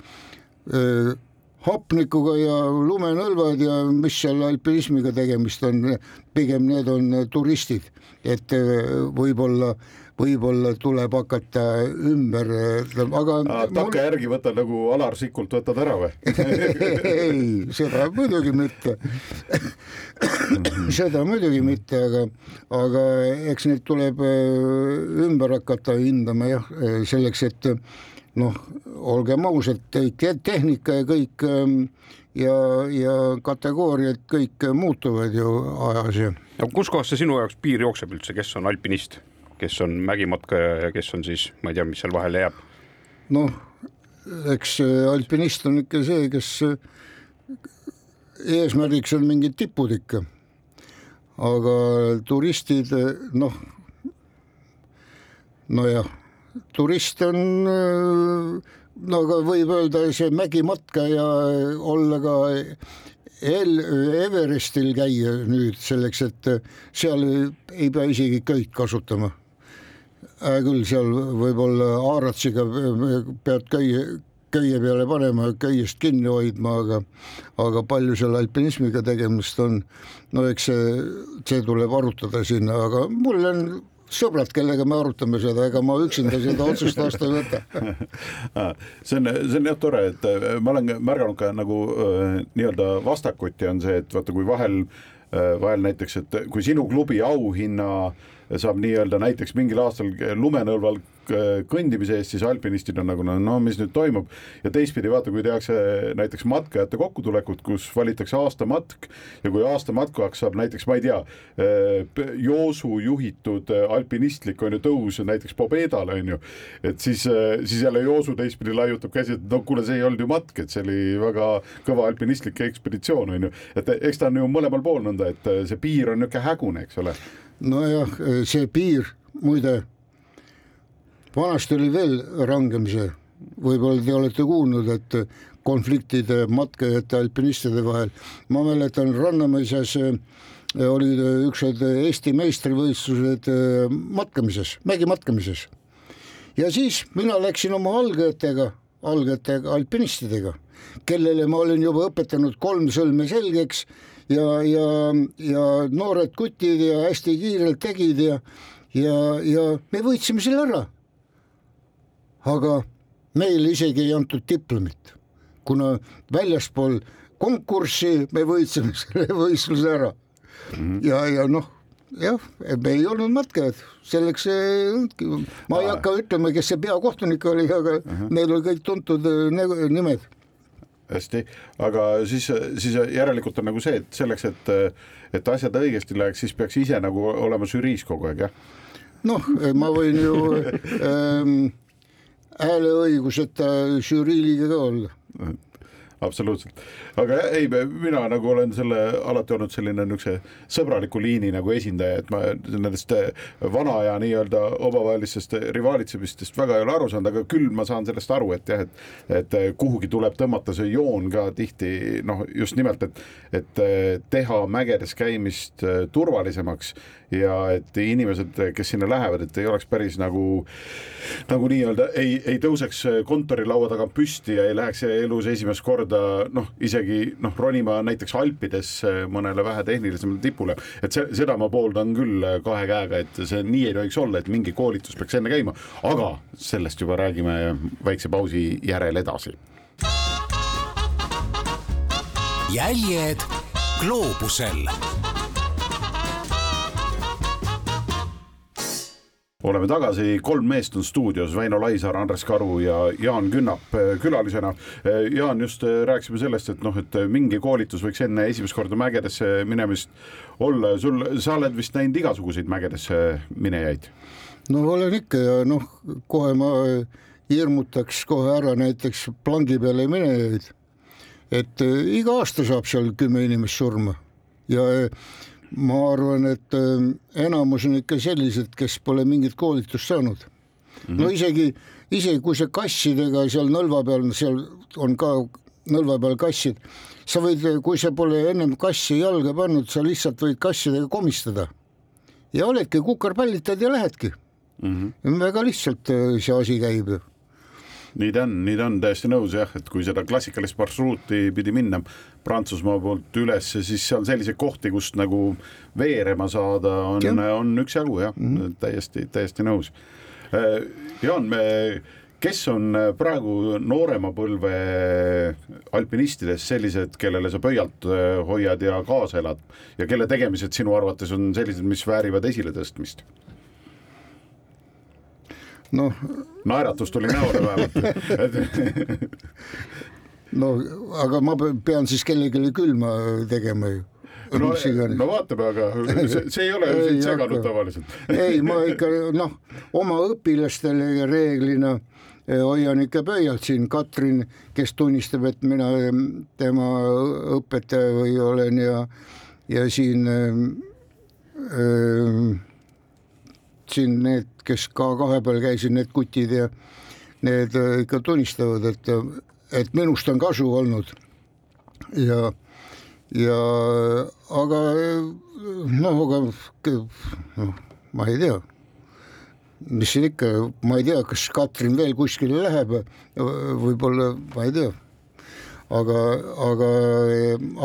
hapnikuga 1.62 2.36
ja 2.38 2.58
lumenõlvad 2.74 3.60
ja 3.62 3.80
mis 3.94 4.18
seal 4.20 4.42
alpinismiga 4.44 5.12
tegemist 5.14 5.62
on, 5.66 5.94
pigem 6.34 6.66
need 6.68 6.88
on 6.90 7.10
turistid, 7.32 7.86
et 8.26 8.52
võib-olla 9.16 9.72
võib-olla 10.18 10.74
tuleb 10.80 11.14
hakata 11.16 11.62
ümber, 11.88 12.50
aga 12.92 13.38
takka 13.72 14.04
mul... 14.12 14.26
võtad 14.34 14.58
nagu 14.60 14.82
Alar 14.94 15.16
Sikult 15.18 15.56
võtad 15.56 15.80
ära 15.82 15.96
või 16.00 16.10
ei, 17.26 17.42
seda 17.74 18.08
muidugi 18.14 18.52
mitte 18.56 18.96
seda 20.92 21.24
muidugi 21.26 21.62
mitte, 21.64 21.98
aga, 22.06 22.24
aga 22.76 23.04
eks 23.52 23.68
neid 23.70 23.84
tuleb 23.88 24.22
äh, 24.22 25.26
ümber 25.26 25.56
hakata 25.58 25.96
hindama 25.98 26.50
jah, 26.50 26.72
selleks, 27.08 27.44
et 27.48 27.72
noh, 28.40 28.56
olgem 28.96 29.48
ausad, 29.48 29.82
tehnika 29.92 31.00
ja 31.00 31.08
kõik 31.08 31.44
ähm, 31.48 31.76
ja, 32.38 32.54
ja 32.92 33.16
kategooriad 33.44 34.22
kõik 34.30 34.70
muutuvad 34.76 35.34
ju 35.36 35.50
ajas 35.90 36.20
ja. 36.20 36.32
no 36.60 36.70
kus 36.72 36.90
kohas 36.92 37.12
see 37.12 37.24
sinu 37.24 37.38
jaoks 37.40 37.58
piir 37.60 37.84
jookseb 37.84 38.14
üldse, 38.16 38.34
kes 38.36 38.56
on 38.60 38.70
alpinist? 38.70 39.20
Kes 39.62 39.80
on 39.84 39.94
mägimatkaja 40.06 40.74
ja 40.86 40.92
kes 40.94 41.12
on 41.14 41.24
siis, 41.26 41.50
ma 41.62 41.70
ei 41.70 41.78
tea, 41.78 41.86
mis 41.86 42.02
seal 42.02 42.14
vahele 42.14 42.46
jääb? 42.46 42.58
noh, 43.32 43.52
eks 44.52 44.80
alpinist 45.12 45.66
on 45.70 45.82
ikka 45.84 46.02
see, 46.06 46.28
kes 46.32 46.50
eesmärgiks 48.58 49.14
on 49.16 49.26
mingid 49.28 49.54
tipud 49.58 49.94
ikka. 49.94 50.24
aga 51.42 51.76
turistid, 52.28 52.90
noh, 53.38 53.54
nojah, 55.72 56.10
turist 56.76 57.22
on 57.24 57.40
no 59.02 59.22
aga 59.24 59.38
võib 59.46 59.72
öelda 59.78 60.04
see 60.12 60.30
mägimatka 60.34 61.06
ja 61.08 61.26
olla 61.94 62.20
ka 62.22 62.36
El 63.42 63.78
Everestil 64.22 64.92
käia 64.94 65.32
nüüd 65.48 65.78
selleks, 65.82 66.20
et 66.28 66.50
seal 66.94 67.24
ei 67.72 67.88
pea 67.90 68.04
isegi 68.12 68.42
köit 68.46 68.70
kasutama 68.76 69.32
hea 70.42 70.64
küll, 70.66 70.82
seal 70.88 71.08
võib-olla 71.38 71.88
Aaratsiga 72.12 72.64
pead 73.46 73.68
köie, 73.72 74.02
köie 74.52 74.80
peale 74.82 75.06
panema, 75.08 75.52
köiest 75.60 76.00
kinni 76.02 76.28
hoidma, 76.28 76.76
aga, 76.82 77.00
aga 77.62 77.84
palju 77.88 78.16
seal 78.18 78.36
alpinismiga 78.40 79.04
tegemist 79.06 79.60
on. 79.62 79.80
no 80.32 80.44
eks 80.48 80.68
see, 80.70 80.92
see 81.48 81.64
tuleb 81.66 81.92
arutada 81.92 82.44
sinna, 82.48 82.76
aga 82.88 83.06
mul 83.12 83.48
on 83.48 83.64
sõbrad, 84.12 84.50
kellega 84.54 84.84
me 84.88 84.98
arutame 85.00 85.40
seda, 85.42 85.66
ega 85.68 85.82
ma 85.84 85.96
üksinda 86.04 86.40
seda 86.42 86.66
otsust 86.68 87.00
vastu 87.00 87.28
ei 87.28 87.38
võta 87.38 87.62
see 89.06 89.18
on, 89.18 89.30
see 89.48 89.60
on 89.60 89.70
jah 89.70 89.78
tore, 89.80 90.04
et 90.12 90.28
äh, 90.28 90.48
ma 90.60 90.74
olen 90.74 90.92
märganud 91.00 91.38
ka 91.38 91.52
nagu 91.56 91.78
äh, 91.92 92.36
nii-öelda 92.52 92.90
vastakuti 93.06 93.70
on 93.70 93.80
see, 93.84 94.02
et 94.02 94.12
vaata, 94.14 94.34
kui 94.36 94.46
vahel 94.48 94.82
äh, 94.82 95.54
vahel 95.62 95.84
näiteks, 95.88 96.18
et 96.22 96.38
kui 96.52 96.64
sinu 96.64 96.86
klubi 96.90 97.22
auhinna 97.24 97.88
saab 98.60 98.80
nii-öelda 98.82 99.20
näiteks 99.22 99.54
mingil 99.58 99.80
aastal 99.84 100.12
lumenõlval 100.36 101.00
kõndimise 101.70 102.16
eest, 102.18 102.34
siis 102.34 102.42
alpinistid 102.46 102.98
on 102.98 103.06
nagu 103.12 103.24
no, 103.26 103.36
no 103.38 103.58
mis 103.62 103.78
nüüd 103.78 103.92
toimub 103.94 104.30
ja 104.64 104.72
teistpidi 104.74 105.10
vaata, 105.12 105.30
kui 105.30 105.44
tehakse 105.44 105.74
näiteks 106.18 106.44
matkajate 106.50 106.98
kokkutulekut, 107.00 107.62
kus 107.66 107.86
valitakse 107.96 108.36
aastamatk 108.38 109.06
ja 109.44 109.52
kui 109.54 109.62
aastamatkajaks 109.66 110.42
saab 110.42 110.58
näiteks, 110.58 110.86
ma 110.90 110.98
ei 110.98 111.04
tea, 111.06 111.20
Joosu 112.42 112.98
juhitud 113.04 113.70
alpinistlik 113.88 114.62
on 114.62 114.76
ju 114.76 114.82
tõus 114.82 115.20
näiteks 115.26 115.54
Pobedale 115.58 116.18
on 116.20 116.34
ju, 116.34 116.40
et 116.82 116.98
siis, 117.00 117.22
siis 117.22 117.84
jälle 117.84 118.02
Joosu 118.02 118.34
teistpidi 118.38 118.74
laiutab 118.76 119.14
käsi, 119.14 119.38
et 119.38 119.46
no 119.50 119.62
kuule, 119.66 119.86
see 119.86 120.00
ei 120.00 120.06
olnud 120.06 120.22
ju 120.22 120.30
matk, 120.30 120.56
et 120.58 120.74
see 120.74 120.82
oli 120.82 120.98
väga 121.22 121.52
kõva 121.86 122.08
alpinistlik 122.10 122.60
ekspeditsioon 122.66 123.36
on 123.36 123.48
ju, 123.48 123.54
et 123.78 123.94
eks 124.00 124.20
ta 124.22 124.32
on 124.32 124.42
ju 124.42 124.50
mõlemal 124.50 124.82
pool 124.84 125.02
nõnda, 125.06 125.30
et 125.32 125.50
see 125.70 125.80
piir 125.80 126.12
on 126.12 126.22
niisugune 126.22 126.30
hägune, 126.42 126.84
eks 126.86 126.98
ole. 127.02 127.14
Nojah, 127.62 128.18
see 128.48 128.66
piir 128.66 129.14
muide 129.42 129.82
vanasti 131.36 131.78
oli 131.78 131.88
veel 131.92 132.18
rangem 132.48 132.86
see, 132.90 133.08
võib-olla 133.62 134.02
te 134.04 134.14
olete 134.14 134.46
kuulnud, 134.46 134.88
et 134.92 135.16
konfliktid 135.66 136.30
matkajate, 136.50 137.20
alpinistide 137.22 137.84
vahel. 137.86 138.10
ma 138.48 138.64
mäletan 138.66 139.14
Rannamäes 139.14 139.72
olid 140.74 141.20
üksed 141.48 141.82
Eesti 141.82 142.32
meistrivõistlused 142.36 143.48
matkamises, 143.90 144.78
mägimatkamises. 144.84 145.68
ja 146.56 146.70
siis 146.70 147.04
mina 147.14 147.38
läksin 147.40 147.72
oma 147.72 147.98
algajatega, 148.00 148.72
algajatega, 149.02 149.72
alpinistidega, 149.72 150.54
kellele 151.06 151.46
ma 151.46 151.62
olin 151.64 151.82
juba 151.82 152.08
õpetanud 152.10 152.58
kolm 152.58 152.88
sõlme 152.90 153.28
selgeks 153.28 153.86
ja, 154.32 154.48
ja, 154.66 154.88
ja 155.52 155.66
noored 155.92 156.34
kutid 156.38 156.80
ja 156.80 157.04
hästi 157.08 157.36
kiirelt 157.40 157.80
tegid 157.82 158.20
ja, 158.24 158.40
ja, 158.96 159.16
ja 159.44 159.68
me 159.92 160.04
võitsime 160.04 160.44
selle 160.44 160.66
ära 160.66 160.82
aga 162.48 162.80
meile 163.38 163.72
isegi 163.72 164.06
ei 164.06 164.14
antud 164.16 164.44
diplomit, 164.48 165.14
kuna 165.64 165.94
väljaspool 166.34 166.98
konkurssi 167.42 168.26
me 168.34 168.44
võitsime 168.48 168.94
selle 169.02 169.28
võistluse 169.36 169.94
ära 169.94 170.10
mm. 170.12 170.76
-hmm. 170.76 170.98
ja, 171.06 171.22
ja 171.30 171.46
noh, 171.50 171.68
jah, 172.20 172.50
me 172.58 172.94
ei 172.96 173.06
olnud 173.06 173.32
matkajad, 173.32 173.78
selleks 174.06 174.46
ma 175.70 175.80
ei 175.80 175.90
hakka 175.90 176.16
ütlema, 176.22 176.52
kes 176.54 176.72
see 176.72 176.82
peakohtunik 176.82 177.44
oli, 177.50 177.66
aga 177.66 177.98
uh 177.98 178.04
-huh. 178.04 178.30
need 178.30 178.50
olid 178.50 178.68
kõik 178.70 178.82
tuntud 178.86 179.26
äh, 179.26 179.88
nimed. 179.90 180.20
Hästi, 181.14 181.44
aga 181.82 182.06
siis, 182.28 182.48
siis 182.82 182.96
järelikult 183.14 183.58
on 183.62 183.70
nagu 183.70 183.82
see, 183.84 184.00
et 184.02 184.20
selleks, 184.22 184.46
et, 184.50 184.72
et 185.32 185.52
asjad 185.54 185.76
õigesti 185.82 186.18
läheks, 186.18 186.44
siis 186.44 186.56
peaks 186.56 186.78
ise 186.82 187.00
nagu 187.02 187.26
olema 187.32 187.68
žüriis 187.68 188.06
kogu 188.08 188.30
aeg, 188.30 188.46
jah? 188.46 188.56
noh, 189.28 189.52
ma 189.78 189.90
võin 189.94 190.18
ju 190.18 190.36
ähm, 191.10 191.58
hääleõiguseta 192.60 193.68
žürii 194.04 194.40
liige 194.46 194.70
ka 194.72 194.80
olla 194.88 195.12
absoluutselt, 196.22 196.80
aga 197.20 197.40
ei, 197.56 197.68
mina 197.90 198.24
nagu 198.30 198.50
olen 198.52 198.72
selle 198.76 198.98
alati 199.28 199.56
olnud 199.56 199.72
selline 199.74 200.06
niisuguse 200.06 200.38
sõbraliku 200.72 201.20
liini 201.22 201.52
nagu 201.54 201.72
esindaja, 201.74 202.22
et 202.22 202.32
ma 202.32 202.42
nendest 202.54 203.14
vana 203.74 203.98
aja 204.02 204.16
nii-öelda 204.22 204.62
omavahelistest 204.88 205.56
rivaalitsemistest 205.76 206.58
väga 206.58 206.78
ei 206.78 206.86
ole 206.86 206.96
aru 206.96 207.08
saanud, 207.12 207.32
aga 207.32 207.44
küll 207.50 207.70
ma 207.74 207.86
saan 207.88 208.06
sellest 208.08 208.30
aru, 208.34 208.52
et 208.56 208.72
jah, 208.72 208.86
et 208.86 209.42
et 209.42 209.58
kuhugi 209.78 210.08
tuleb 210.12 210.36
tõmmata 210.38 210.74
see 210.76 210.92
joon 210.92 211.28
ka 211.32 211.48
tihti 211.56 212.22
noh, 212.26 212.44
just 212.54 212.76
nimelt, 212.78 213.02
et 213.02 213.62
et 213.62 213.82
teha 214.30 214.62
mägedes 214.70 215.14
käimist 215.18 215.84
turvalisemaks 216.12 216.94
ja 217.32 217.56
et 217.76 217.96
inimesed, 217.96 218.58
kes 218.76 218.94
sinna 218.94 219.08
lähevad, 219.10 219.46
et 219.46 219.58
ei 219.58 219.66
oleks 219.70 219.86
päris 219.90 220.18
nagu, 220.20 220.64
nagu 221.50 221.70
nii-öelda 221.72 222.08
ei, 222.18 222.36
ei 222.46 222.60
tõuseks 222.62 223.02
kontorilaua 223.28 223.90
tagant 223.92 224.14
püsti 224.16 224.56
ja 224.58 224.66
ei 224.68 224.76
läheks 224.76 225.04
elus 225.08 225.48
esimest 225.50 225.84
korda 225.86 226.22
noh, 226.52 226.72
isegi 226.82 227.34
noh, 227.42 227.56
ronima 227.58 228.00
näiteks 228.06 228.36
Alpides 228.38 228.92
mõnele 229.32 229.64
vähe 229.66 229.84
tehnilisemale 229.88 230.42
tipule, 230.44 230.76
et 231.02 231.14
see, 231.14 231.28
seda 231.42 231.56
ma 231.60 231.70
pooldan 231.72 232.14
küll 232.16 232.46
kahe 232.64 232.86
käega, 232.90 233.22
et 233.24 233.42
see 233.48 233.62
nii 233.66 233.88
ei 233.90 233.96
tohiks 233.96 234.18
olla, 234.22 234.42
et 234.42 234.52
mingi 234.52 234.74
koolitus 234.76 235.18
peaks 235.18 235.38
enne 235.38 235.52
käima, 235.52 235.74
aga 236.08 236.34
sellest 236.58 237.00
juba 237.00 237.18
räägime 237.20 237.58
väikse 238.04 238.32
pausi 238.32 238.66
järel 238.86 239.22
edasi. 239.22 239.56
jäljed 242.72 243.42
gloobusel 244.00 244.88
oleme 249.62 249.86
tagasi, 249.86 250.38
kolm 250.42 250.66
meest 250.68 250.96
on 250.96 251.04
stuudios, 251.04 251.54
Väino 251.56 251.78
Laisaar, 251.80 252.16
Andres 252.16 252.44
Karu 252.44 252.80
ja 252.82 252.96
Jaan 253.18 253.50
Künnap 253.50 253.94
äh, 253.94 254.18
külalisena. 254.22 254.74
Äh, 255.06 255.28
Jaan, 255.36 255.60
just 255.60 255.84
äh, 255.84 256.02
rääkisime 256.08 256.38
sellest, 256.38 256.72
et 256.72 256.82
noh, 256.82 256.96
et 256.98 257.16
mingi 257.30 257.60
koolitus 257.62 258.02
võiks 258.02 258.24
enne 258.24 258.48
esimest 258.50 258.74
korda 258.74 258.98
mägedesse 258.98 259.62
minemist 259.68 260.10
olla, 260.60 260.96
sul, 260.98 261.22
sa 261.40 261.56
oled 261.60 261.76
vist 261.76 261.94
näinud 261.94 262.18
igasuguseid 262.22 262.70
mägedesse 262.70 263.18
minejaid? 263.56 264.10
no 264.70 264.82
olen 264.92 265.14
ikka 265.14 265.38
ja 265.38 265.54
noh, 265.66 265.82
kohe 266.30 266.52
ma 266.54 266.68
hirmutaks 267.50 268.20
kohe 268.30 268.52
ära 268.56 268.76
näiteks 268.78 269.24
plangi 269.44 269.78
peale 269.82 270.06
minejaid. 270.10 270.68
et 271.50 271.82
iga 271.82 272.38
aasta 272.38 272.64
saab 272.64 272.86
seal 272.86 273.10
kümme 273.18 273.42
inimest 273.44 273.82
surma 273.82 274.14
ja 274.70 274.86
ma 275.76 275.98
arvan, 276.12 276.46
et 276.52 276.74
ähm, 276.76 277.14
enamus 277.34 277.86
on 277.88 277.96
ikka 278.00 278.18
sellised, 278.20 278.74
kes 278.76 278.98
pole 279.04 279.24
mingit 279.24 279.54
koolitust 279.56 280.08
saanud 280.08 280.38
mm. 280.38 281.14
-hmm. 281.14 281.20
no 281.20 281.30
isegi, 281.30 281.74
isegi 282.10 282.40
kui 282.40 282.56
see 282.56 282.68
kassidega 282.68 283.48
seal 283.48 283.70
nõlva 283.72 284.04
peal, 284.04 284.28
seal 284.32 284.66
on 284.96 285.16
ka 285.16 285.32
nõlva 285.90 286.18
peal 286.20 286.36
kassid, 286.36 286.76
sa 287.26 287.40
võid, 287.40 287.64
kui 287.82 287.98
sa 287.98 288.12
pole 288.12 288.50
ennem 288.50 288.76
kassi 288.76 289.18
jalga 289.18 289.54
pannud, 289.54 289.88
sa 289.88 290.02
lihtsalt 290.02 290.40
võid 290.42 290.58
kassidega 290.58 291.08
komistada 291.08 291.68
ja 292.52 292.66
oledki 292.66 293.00
kukarpallitad 293.00 293.80
ja 293.80 293.92
lähedki 293.92 294.32
mm. 294.82 295.12
-hmm. 295.24 295.40
väga 295.40 295.64
lihtsalt 295.64 296.10
äh, 296.10 296.40
see 296.40 296.54
asi 296.54 296.80
käib 296.80 297.08
ju 297.08 297.20
nii 298.18 298.32
ta 298.34 298.44
on, 298.46 298.56
nii 298.66 298.76
ta 298.78 298.86
on, 298.90 298.98
täiesti 299.02 299.30
nõus 299.32 299.56
jah, 299.56 299.70
et 299.78 299.88
kui 299.92 300.04
seda 300.06 300.24
klassikalist 300.28 300.78
marsruuti 300.78 301.44
pidi 301.54 301.74
minna 301.74 302.02
Prantsusmaa 302.44 302.98
poolt 303.00 303.36
üles, 303.38 303.68
siis 303.86 304.02
seal 304.08 304.26
selliseid 304.28 304.58
kohti, 304.58 304.90
kust 304.90 305.16
nagu 305.20 305.52
veerema 305.98 306.48
saada, 306.50 306.96
on, 307.12 307.44
on 307.44 307.84
üksjagu 307.84 308.18
jah 308.20 308.34
mm, 308.36 308.56
-hmm. 308.56 308.74
täiesti, 308.80 309.28
täiesti 309.32 309.62
nõus. 309.66 309.92
Äh, 310.52 310.82
Jaan, 311.22 311.46
me 311.48 311.62
kes 312.42 312.62
on 312.72 312.96
praegu 313.18 313.78
noorema 313.78 314.32
põlve 314.34 314.72
alpinistidest 315.94 316.72
sellised, 316.72 317.16
kellele 317.20 317.50
sa 317.52 317.60
pöialt 317.62 318.08
äh, 318.08 318.40
hoiad 318.46 318.82
ja 318.82 318.98
kaasa 319.06 319.38
elad 319.38 319.62
ja 319.98 320.08
kelle 320.10 320.26
tegemised 320.30 320.74
sinu 320.74 320.96
arvates 320.98 321.32
on 321.34 321.52
sellised, 321.54 321.86
mis 321.86 322.02
väärivad 322.06 322.44
esiletõstmist? 322.50 323.22
Noh. 325.92 326.12
naeratus 326.64 327.10
tuli 327.10 327.28
näole 327.32 327.60
vähemalt. 327.66 327.92
No 330.52 330.74
aga 331.16 331.40
ma 331.40 331.54
pean 331.56 332.06
siis 332.08 332.24
kellelegi 332.28 332.72
külma 332.76 333.12
tegema 333.48 333.88
ju. 333.88 334.02
No, 334.52 334.68
no 335.16 335.26
vaatame, 335.30 335.64
aga 335.70 335.84
see, 336.28 336.42
see 336.52 336.64
ei 336.66 336.72
ole 336.76 336.90
ju 336.92 337.04
sind 337.06 337.22
seganud 337.24 337.62
tavaliselt. 337.64 338.16
Ei, 338.28 338.60
ma 338.60 338.82
ikka 338.90 339.08
noh, 339.32 339.54
oma 339.96 340.18
õpilastele 340.26 341.24
reeglina 341.30 341.94
eh, 341.96 342.60
hoian 342.60 343.00
ikka 343.06 343.22
pöialt 343.24 343.64
siin, 343.64 343.88
Katrin, 343.92 344.42
kes 344.76 344.92
tunnistab, 344.98 345.46
et 345.48 345.64
mina 345.64 345.88
tema 346.60 346.90
õpetaja 347.56 348.12
või 348.18 348.36
olen 348.44 348.82
ja, 348.82 348.98
ja 349.72 349.86
siin 349.88 350.28
äh, 350.28 350.52
siin 353.94 354.18
need, 354.24 354.48
kes 354.66 354.88
ka 354.96 355.12
kahe 355.20 355.40
peal 355.44 355.60
käisid, 355.62 355.94
need 355.94 356.12
kutid 356.14 356.52
ja 356.56 356.68
need 357.46 357.76
äh, 357.78 358.02
ikka 358.04 358.22
tunnistavad, 358.24 358.86
et, 358.92 359.12
et 359.72 359.94
minust 359.96 360.28
on 360.30 360.40
kasu 360.42 360.68
olnud. 360.70 361.12
ja, 362.16 362.52
ja 363.36 363.58
aga 364.62 364.80
noh, 365.88 366.22
aga 366.26 366.42
noh, 366.44 367.72
ma 368.12 368.28
ei 368.30 368.38
tea. 368.40 368.60
mis 369.90 370.12
siin 370.14 370.28
ikka, 370.30 370.48
ma 370.86 371.00
ei 371.00 371.06
tea, 371.08 371.22
kas 371.26 371.48
Katrin 371.54 371.96
veel 371.98 372.14
kuskile 372.14 372.62
läheb, 372.62 372.92
võib-olla, 373.82 374.32
ma 374.54 374.66
ei 374.68 374.74
tea. 374.76 374.92
aga, 375.92 376.18
aga, 376.70 376.90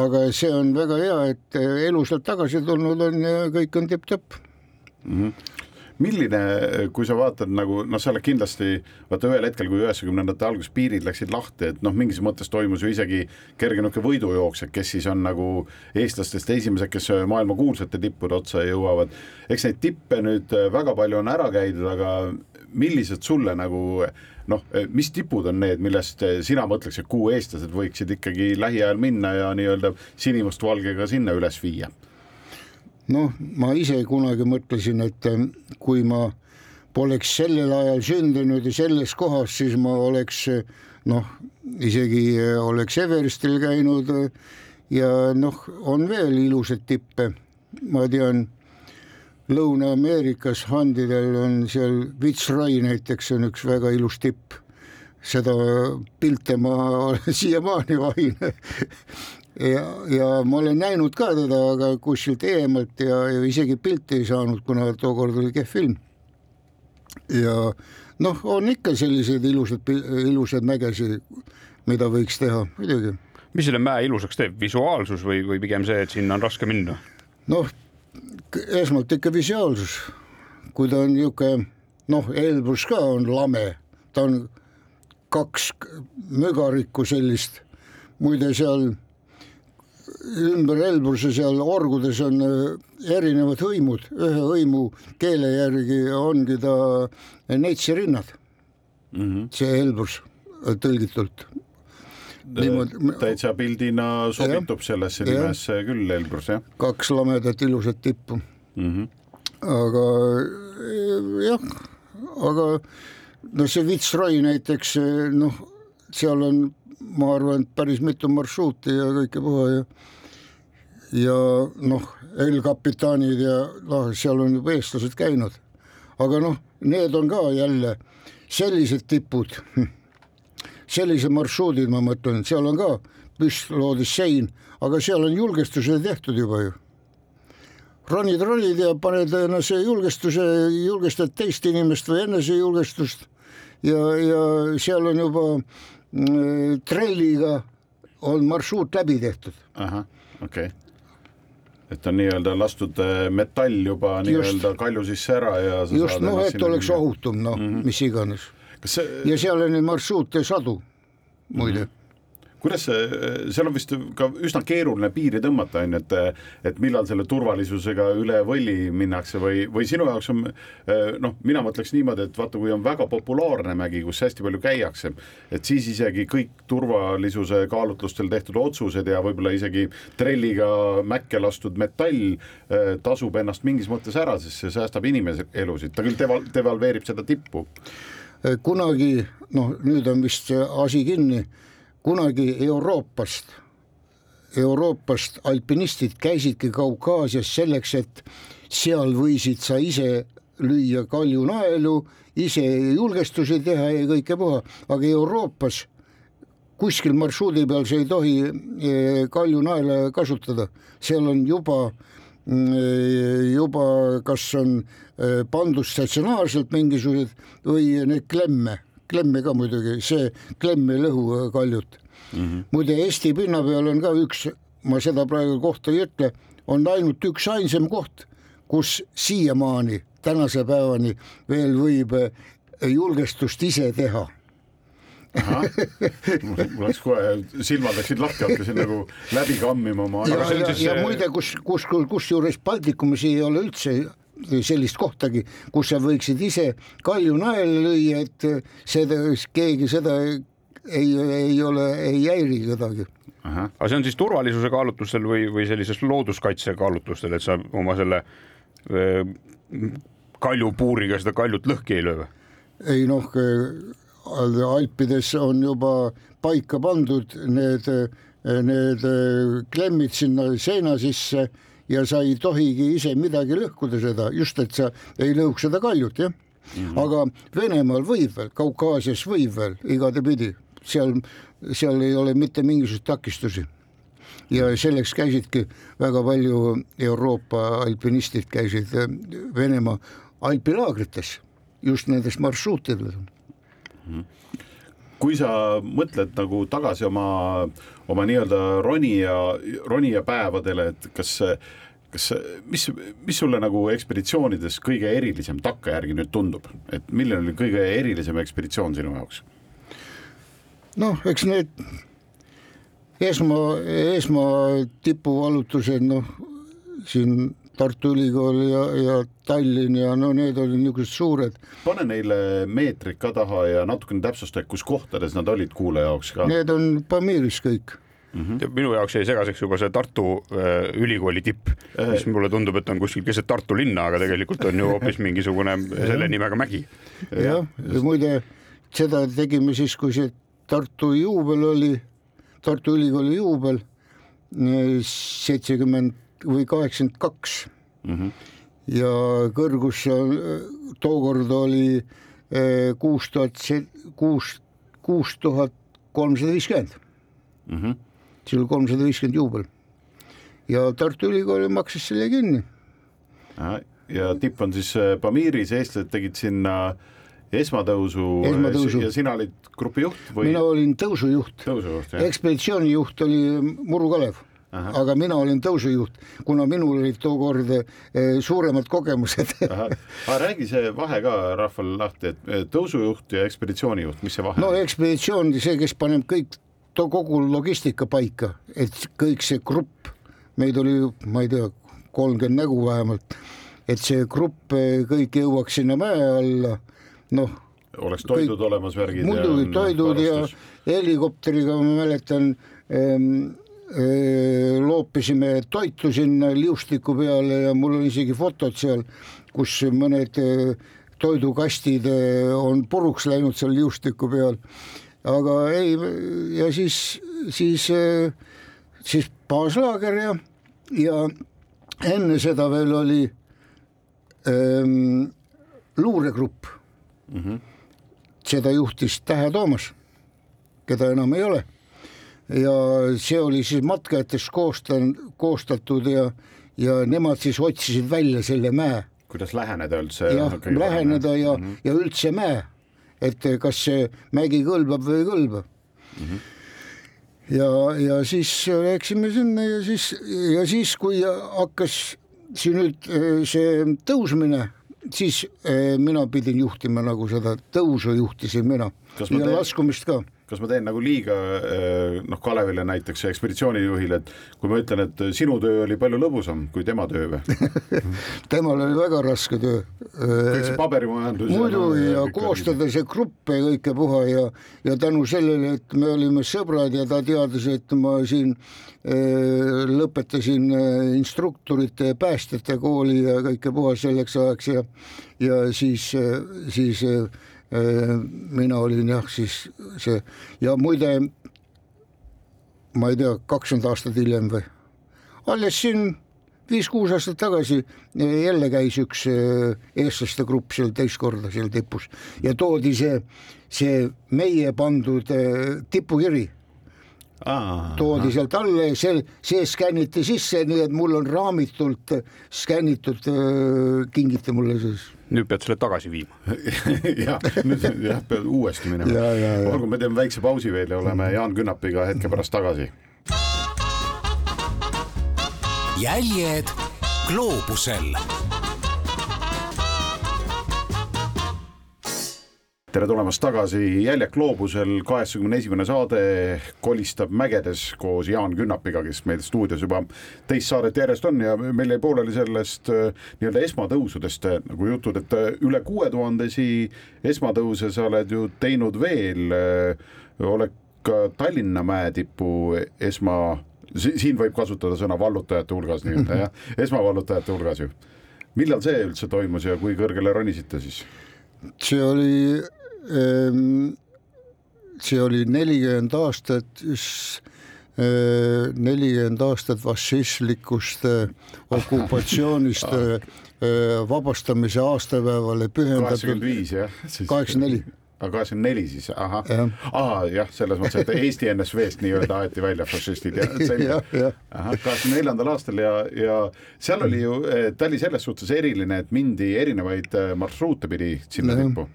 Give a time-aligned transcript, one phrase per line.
[0.06, 4.38] aga see on väga hea, et elu sealt tagasi tulnud on ja kõik on tipp-topp
[6.04, 6.42] milline,
[6.94, 8.78] kui sa vaatad nagu noh, sa oled kindlasti
[9.10, 12.92] vaata ühel hetkel, kui üheksakümnendate alguses piirid läksid lahti, et noh, mingis mõttes toimus ju
[12.94, 13.24] isegi
[13.58, 15.50] kerge niisugune võidujooks, et kes siis on nagu
[15.98, 19.14] eestlastest esimesed, kes maailma kuulsate tippude otsa jõuavad.
[19.50, 22.16] eks neid tippe nüüd väga palju on ära käidud, aga
[22.74, 24.08] millised sulle nagu
[24.48, 24.64] noh,
[24.96, 29.54] mis tipud on need, millest sina mõtleks, et kuhu eestlased võiksid ikkagi lähiajal minna ja
[29.58, 31.92] nii-öelda sinimustvalgega sinna üles viia
[33.14, 35.48] noh, ma ise kunagi mõtlesin, et eh,
[35.80, 36.28] kui ma
[36.98, 40.64] poleks sellel ajal sündinud ja selles kohas, siis ma oleks eh,
[41.10, 41.26] noh,
[41.80, 44.12] isegi eh, oleks Everestil käinud
[44.94, 47.32] ja noh, on veel ilusaid tippe,
[47.82, 48.48] ma tean.
[49.48, 54.58] Lõuna-Ameerikas handidel on seal Fitzroy näiteks on üks väga ilus tipp
[55.24, 55.54] seda
[56.20, 56.76] pilte ma
[57.40, 58.36] siiamaani vahin
[59.60, 64.26] ja, ja ma olen näinud ka teda, aga kuskilt eemalt ja, ja isegi pilti ei
[64.26, 65.96] saanud, kuna tookord oli kehv film.
[67.34, 67.56] ja
[68.20, 69.90] noh, on ikka selliseid ilusad,
[70.26, 71.18] ilusaid mägesid,
[71.90, 73.16] mida võiks teha, muidugi.
[73.54, 76.98] mis selle mäe ilusaks teeb, visuaalsus või, või pigem see, et sinna on raske minna?
[77.48, 77.70] noh,
[78.82, 79.98] esmalt ikka visuaalsus,
[80.74, 81.66] kui ta on niisugune
[82.08, 83.76] noh, Elbrus ka on lame,
[84.14, 84.46] ta on
[85.34, 85.72] kaks
[86.32, 87.62] mügarikku sellist,
[88.24, 88.94] muide seal
[90.38, 94.84] ümber Elbruse seal orgudes on äh, erinevad hõimud, ühe hõimu
[95.22, 96.74] keele järgi ongi ta
[97.52, 98.32] neitsirinnad
[99.12, 99.24] mm.
[99.24, 99.48] -hmm.
[99.54, 100.20] see Elbrus
[100.66, 101.48] äh, tõlgitult.
[103.20, 106.64] täitsa pildina sobitub ja, sellesse nimesse küll Elbrus jah.
[106.80, 108.40] kaks lamedat ilusat tippu
[108.76, 108.92] mm.
[108.94, 109.08] -hmm.
[109.62, 110.06] aga
[110.40, 111.62] äh, jah,
[112.52, 112.68] aga
[113.54, 114.98] no see Fitzroy näiteks
[115.34, 115.64] noh,
[116.12, 116.68] seal on
[117.00, 119.84] ma arvan, et päris mitu marsruuti ja kõike puha ja
[121.16, 121.36] ja
[121.88, 122.08] noh,
[122.38, 123.58] El-kapitanid ja
[123.88, 125.54] noh, seal on juba eestlased käinud.
[126.20, 127.98] aga noh, need on ka jälle
[128.50, 129.54] sellised tipud,
[130.96, 132.98] sellised marsruudid, ma mõtlen, seal on ka
[133.38, 134.50] püstloodis sein,
[134.82, 136.74] aga seal on julgestused tehtud juba ju.
[138.10, 140.44] ronid, ronid ja paned ennast julgestuse,
[140.86, 143.28] julgestad teist inimest või enesejulgestust
[143.84, 144.42] ja, ja
[144.80, 145.44] seal on juba
[146.86, 147.62] trelliga
[148.22, 149.54] on marsruut läbi tehtud.
[149.76, 150.06] ahah,
[150.42, 150.76] okei okay
[151.92, 156.62] et on nii-öelda lastud äh, metall juba nii-öelda kalju sisse ära ja just, noh, et
[156.62, 158.50] oleks ohutum, noh mm -hmm., mis iganes.
[158.86, 159.06] See...
[159.26, 160.82] ja seal on neid marsruute sadu
[161.50, 161.86] muide mm.
[161.86, 161.98] -hmm
[162.62, 163.02] kuidas see,
[163.54, 166.42] seal on vist ka üsna keeruline piiri tõmmata, on ju, et,
[166.72, 170.44] et millal selle turvalisusega üle võlli minnakse või, või sinu jaoks on
[171.24, 175.14] noh, mina mõtleks niimoodi, et vaata, kui on väga populaarne mägi, kus hästi palju käiakse,
[175.54, 180.68] et siis isegi kõik turvalisuse kaalutlustel tehtud otsused ja võib-olla isegi trelliga
[181.08, 186.06] mäkke lastud metall eh, tasub ennast mingis mõttes ära, sest see säästab inimese elusid, ta
[186.06, 187.66] küll deval-, devalveerib seda tippu.
[188.64, 189.26] kunagi
[189.58, 191.46] noh, nüüd on vist asi kinni
[192.04, 193.52] kunagi Euroopast,
[194.58, 198.24] Euroopast alpinistid käisidki Kaukaasias selleks, et
[198.70, 200.26] seal võisid sa ise
[200.60, 201.98] lüüa kaljunaelu,
[202.38, 202.64] ise
[202.96, 205.84] julgestusi teha ja kõike puha, aga Euroopas
[206.78, 210.68] kuskil marsruudi peal sa ei tohi eh, kaljunaela kasutada,
[211.02, 211.92] seal on juba
[212.46, 213.86] mm, juba
[214.26, 217.34] kas on eh, pandud statsionaarselt mingisugused
[217.66, 218.78] või need klemme
[219.12, 220.30] klemme ka muidugi, see
[220.62, 222.00] klemm ei lõhu kaljut
[222.34, 222.40] mm.
[222.40, 222.64] -hmm.
[222.72, 224.48] muide, Eesti pinna peal on ka üks,
[224.84, 226.32] ma seda praegu kohta ei ütle,
[226.68, 228.28] on ainult üks ainsam koht,
[228.68, 231.16] kus siiamaani, tänase päevani
[231.50, 232.32] veel võib eh,
[232.88, 234.28] julgestust ise teha
[235.38, 239.00] mul läks kohe, silmad läksid lahti, hakkasin nagu
[239.36, 240.24] läbi kammima oma.
[240.30, 243.94] ja, ja, ja muide, kus, kus, kusjuures Baltikumis ei ole üldse
[244.62, 246.68] sellist kohtagi, kus sa võiksid ise
[247.06, 248.48] kalju naela lüüa, et
[248.86, 249.20] seda,
[249.54, 253.08] keegi seda ei, ei ole, ei häiri kedagi.
[253.48, 258.24] aga see on siis turvalisuse kaalutlustel või, või sellises looduskaitse kaalutlustel, et sa oma selle
[260.44, 262.32] kaljupuuriga seda kaljut lõhki ei löö või?
[262.94, 263.32] ei noh,
[264.28, 266.12] Alpides on juba
[266.44, 267.88] paika pandud need,
[268.44, 269.06] need
[269.74, 271.48] klemmid sinna seina sisse
[271.90, 276.20] ja sa ei tohigi ise midagi lõhkuda seda, just et sa ei lõhuks seda kaljut,
[276.20, 276.84] jah mm.
[276.84, 277.00] -hmm.
[277.04, 281.16] aga Venemaal võib veel, Kaukaasias võib veel igatepidi, seal,
[281.72, 283.66] seal ei ole mitte mingisuguseid takistusi.
[284.50, 285.68] ja selleks käisidki
[286.00, 288.88] väga palju Euroopa alpinistid käisid
[289.56, 289.98] Venemaa
[290.42, 291.40] alpilaagrites
[291.82, 293.18] just nendest marsruutidest
[295.22, 295.50] kui sa
[295.82, 297.28] mõtled nagu tagasi oma,
[298.08, 299.36] oma nii-öelda ronija,
[299.90, 301.32] ronija päevadele, et kas,
[302.14, 302.32] kas,
[302.70, 302.88] mis,
[303.28, 308.98] mis sulle nagu ekspeditsioonides kõige erilisem takkajärgi nüüd tundub, et milline oli kõige erilisem ekspeditsioon
[308.98, 309.44] sinu jaoks?
[310.98, 311.70] noh, eks need
[313.22, 313.58] esma,
[314.18, 316.26] esmatipuvallutused, noh
[317.08, 321.60] siin Tartu Ülikool ja, ja Tallinn ja no need olid niisugused suured.
[321.86, 326.50] pane neile meetrid ka taha ja natukene täpsusta, kus kohtades nad olid kuulaja jaoks ka.
[326.50, 327.98] Need on Pamiris kõik
[328.34, 328.44] mm.
[328.46, 328.74] -hmm.
[328.76, 331.70] minu jaoks jäi segaseks juba see Tartu äh, ülikooli tipp,
[332.12, 335.78] mis mulle tundub, et on kuskil keset Tartu linna, aga tegelikult on ju hoopis mingisugune
[335.96, 336.86] selle nimega mägi.
[337.32, 338.42] jah, ja muide
[338.94, 340.32] seda tegime siis, kui see
[340.68, 341.94] Tartu juubel oli,
[342.62, 343.80] Tartu Ülikooli juubel,
[345.04, 347.66] seitsekümmend või kaheksakümmend kaks.
[348.08, 348.30] Mhm.
[348.88, 349.10] ja
[349.52, 350.30] kõrgus seal
[351.04, 353.60] tookord oli eh, kuus tuhat,
[354.16, 354.62] kuus,
[355.04, 355.74] kuus tuhat
[356.16, 356.96] kolmsada viiskümmend.
[357.68, 357.98] Mhm.
[358.48, 359.68] see oli kolmsada viiskümmend juubel.
[360.68, 362.64] ja Tartu Ülikool maksis selle kinni.
[364.10, 366.96] ja tipp on siis äh, Pamiris, eestlased tegid sinna
[367.52, 369.02] esmatõusu, Esmatõusu.
[369.02, 370.50] ja sina olid grupijuht või?
[370.50, 373.42] mina olin tõusujuht, tõusujuht, ekspeditsioonijuht oli
[373.88, 379.54] Muru Kalev aga mina olin tõusujuht, kuna minul olid tookord eh, suuremad kogemused
[380.44, 384.74] räägi see vahe ka rahvale lahti, et eh, tõusujuht ja ekspeditsioonijuht, mis see vahe no
[384.74, 384.80] on?
[384.82, 386.60] ekspeditsioon, see, kes paneb kõik,
[386.98, 390.10] kogu logistika paika, et kõik see grupp,
[390.58, 391.00] meid oli,
[391.30, 391.70] ma ei tea,
[392.18, 393.38] kolmkümmend nägu vähemalt,
[393.88, 396.76] et see grupp eh, kõik jõuaks sinna mäe alla,
[397.38, 397.56] noh
[397.98, 399.26] oleks toidud kõik, olemas, värgid.
[399.26, 400.58] muidugi toidud varustus.
[400.86, 402.52] ja helikopteriga ma mäletan
[402.94, 403.56] ähm,
[403.88, 409.04] loopisime toitu sinna liustiku peale ja mul on isegi fotod seal,
[409.54, 410.36] kus mõned
[411.22, 412.08] toidukastid
[412.58, 414.58] on puruks läinud seal liustiku peal.
[415.24, 415.96] aga ei,
[416.58, 417.88] ja siis, siis,
[419.04, 420.36] siis baaslaager ja,
[420.92, 421.24] ja
[422.12, 423.24] enne seda veel oli
[424.48, 425.32] ähm,
[425.98, 426.66] luuregrupp
[427.32, 427.44] mm.
[427.44, 427.60] -hmm.
[428.44, 429.94] seda juhtis Tähe Toomas,
[430.86, 431.64] keda enam ei ole
[432.50, 432.74] ja
[433.20, 436.28] see oli siis matkajatest koostanud, koostatud ja,
[436.80, 439.04] ja nemad siis otsisid välja selle mäe.
[439.28, 440.32] kuidas läheneda üldse?
[440.32, 441.80] jah, läheneda ja mm, -hmm.
[441.84, 442.64] ja üldse mäe,
[443.22, 446.24] et kas see mägi kõlbab või ei kõlba mm.
[446.24, 446.40] -hmm.
[447.58, 450.16] ja, ja siis läksime sinna ja siis,
[450.54, 451.22] ja siis, kui
[451.58, 452.18] hakkas
[452.56, 454.70] siin nüüd eh, see tõusmine,
[455.12, 460.68] siis eh, mina pidin juhtima nagu seda tõusu juhtisin mina ja laskumist ka kas ma
[460.72, 464.30] teen nagu liiga eh, noh, Kalevile näiteks ekspeditsioonijuhile, et
[464.62, 467.58] kui ma ütlen, et sinu töö oli palju lõbusam kui tema töö või
[468.54, 469.82] temal oli väga raske töö.
[470.16, 471.52] kõik see paberimajandus.
[471.52, 474.46] muidugi ja, ja koostada see gruppe kõike puha ja,
[474.88, 480.72] ja tänu sellele, et me olime sõbrad ja ta teadis, et ma siin äh, lõpetasin
[480.72, 484.88] äh, instruktorite ja päästjate kooli ja kõike puha selleks ajaks ja,
[485.44, 486.40] ja siis äh,,
[486.72, 487.28] siis äh,
[487.72, 489.68] mina olin jah, siis
[490.00, 490.22] see
[490.64, 491.18] ja muide
[492.98, 494.64] ma ei tea, kakskümmend aastat hiljem või,
[495.52, 496.16] alles siin
[496.72, 497.82] viis-kuus aastat tagasi
[498.16, 502.08] jälle käis üks eestlaste grupp seal teist korda seal tipus
[502.44, 503.20] ja toodi see,
[503.70, 505.32] see meie pandud
[505.92, 506.48] tipukiri
[507.48, 512.12] Aa, toodi sealt alla ja see, see skänniti sisse, nii et mul on raamitult
[512.52, 513.24] skännitud,
[514.14, 515.06] kingiti mulle siis.
[515.32, 516.58] nüüd pead selle tagasi viima
[517.26, 519.24] jah, nüüd jah, pead uuesti minema.
[519.72, 522.92] olgu, me teeme väikse pausi veel ja oleme Jaan Künnapiga hetke pärast tagasi.
[526.04, 526.70] jäljed
[527.28, 528.12] gloobusel
[532.88, 536.20] tere tulemast tagasi Jäljak gloobusel, kaheksakümne esimene saade
[536.82, 540.00] kolistab mägedes koos Jaan Künnapiga, kes meil stuudios juba
[540.48, 545.20] teist saadet järjest on ja meil jäi pooleli sellest äh, nii-öelda esmatõusudest äh, nagu jutud,
[545.20, 546.88] et äh, üle kuue tuhandesi
[547.28, 549.52] esmatõuse sa oled ju teinud veel,
[550.40, 552.72] oled ka Tallinna mäetipu
[553.04, 553.58] esma,
[554.00, 557.92] siin võib kasutada sõna vallutajate hulgas nii-öelda jah, esmavallutajate hulgas ju.
[558.56, 561.04] millal see üldse toimus ja kui kõrgele ronisite siis?
[561.84, 562.64] see oli
[565.02, 571.30] see oli nelikümmend aastat, eh, nelikümmend aastat fašistlikust eh,
[571.78, 573.30] okupatsioonist eh,
[574.10, 576.10] vabastamise aastapäevale pühendatud.
[576.10, 577.00] kaheksakümmend viis jah?
[577.28, 577.84] kaheksakümmend neli.
[578.20, 579.46] aga kaheksakümmend neli siis, ahah
[579.94, 584.74] aa jah, selles mõttes, et Eesti NSV-st nii-öelda aeti välja fašistid ja selge Jah, ahah,
[584.74, 586.40] kaheksakümne neljandal aastal ja, ja
[586.80, 587.40] seal oli ju,
[587.78, 591.88] ta oli selles suhtes eriline, et mindi erinevaid äh, marsruute pidi sinna tippu.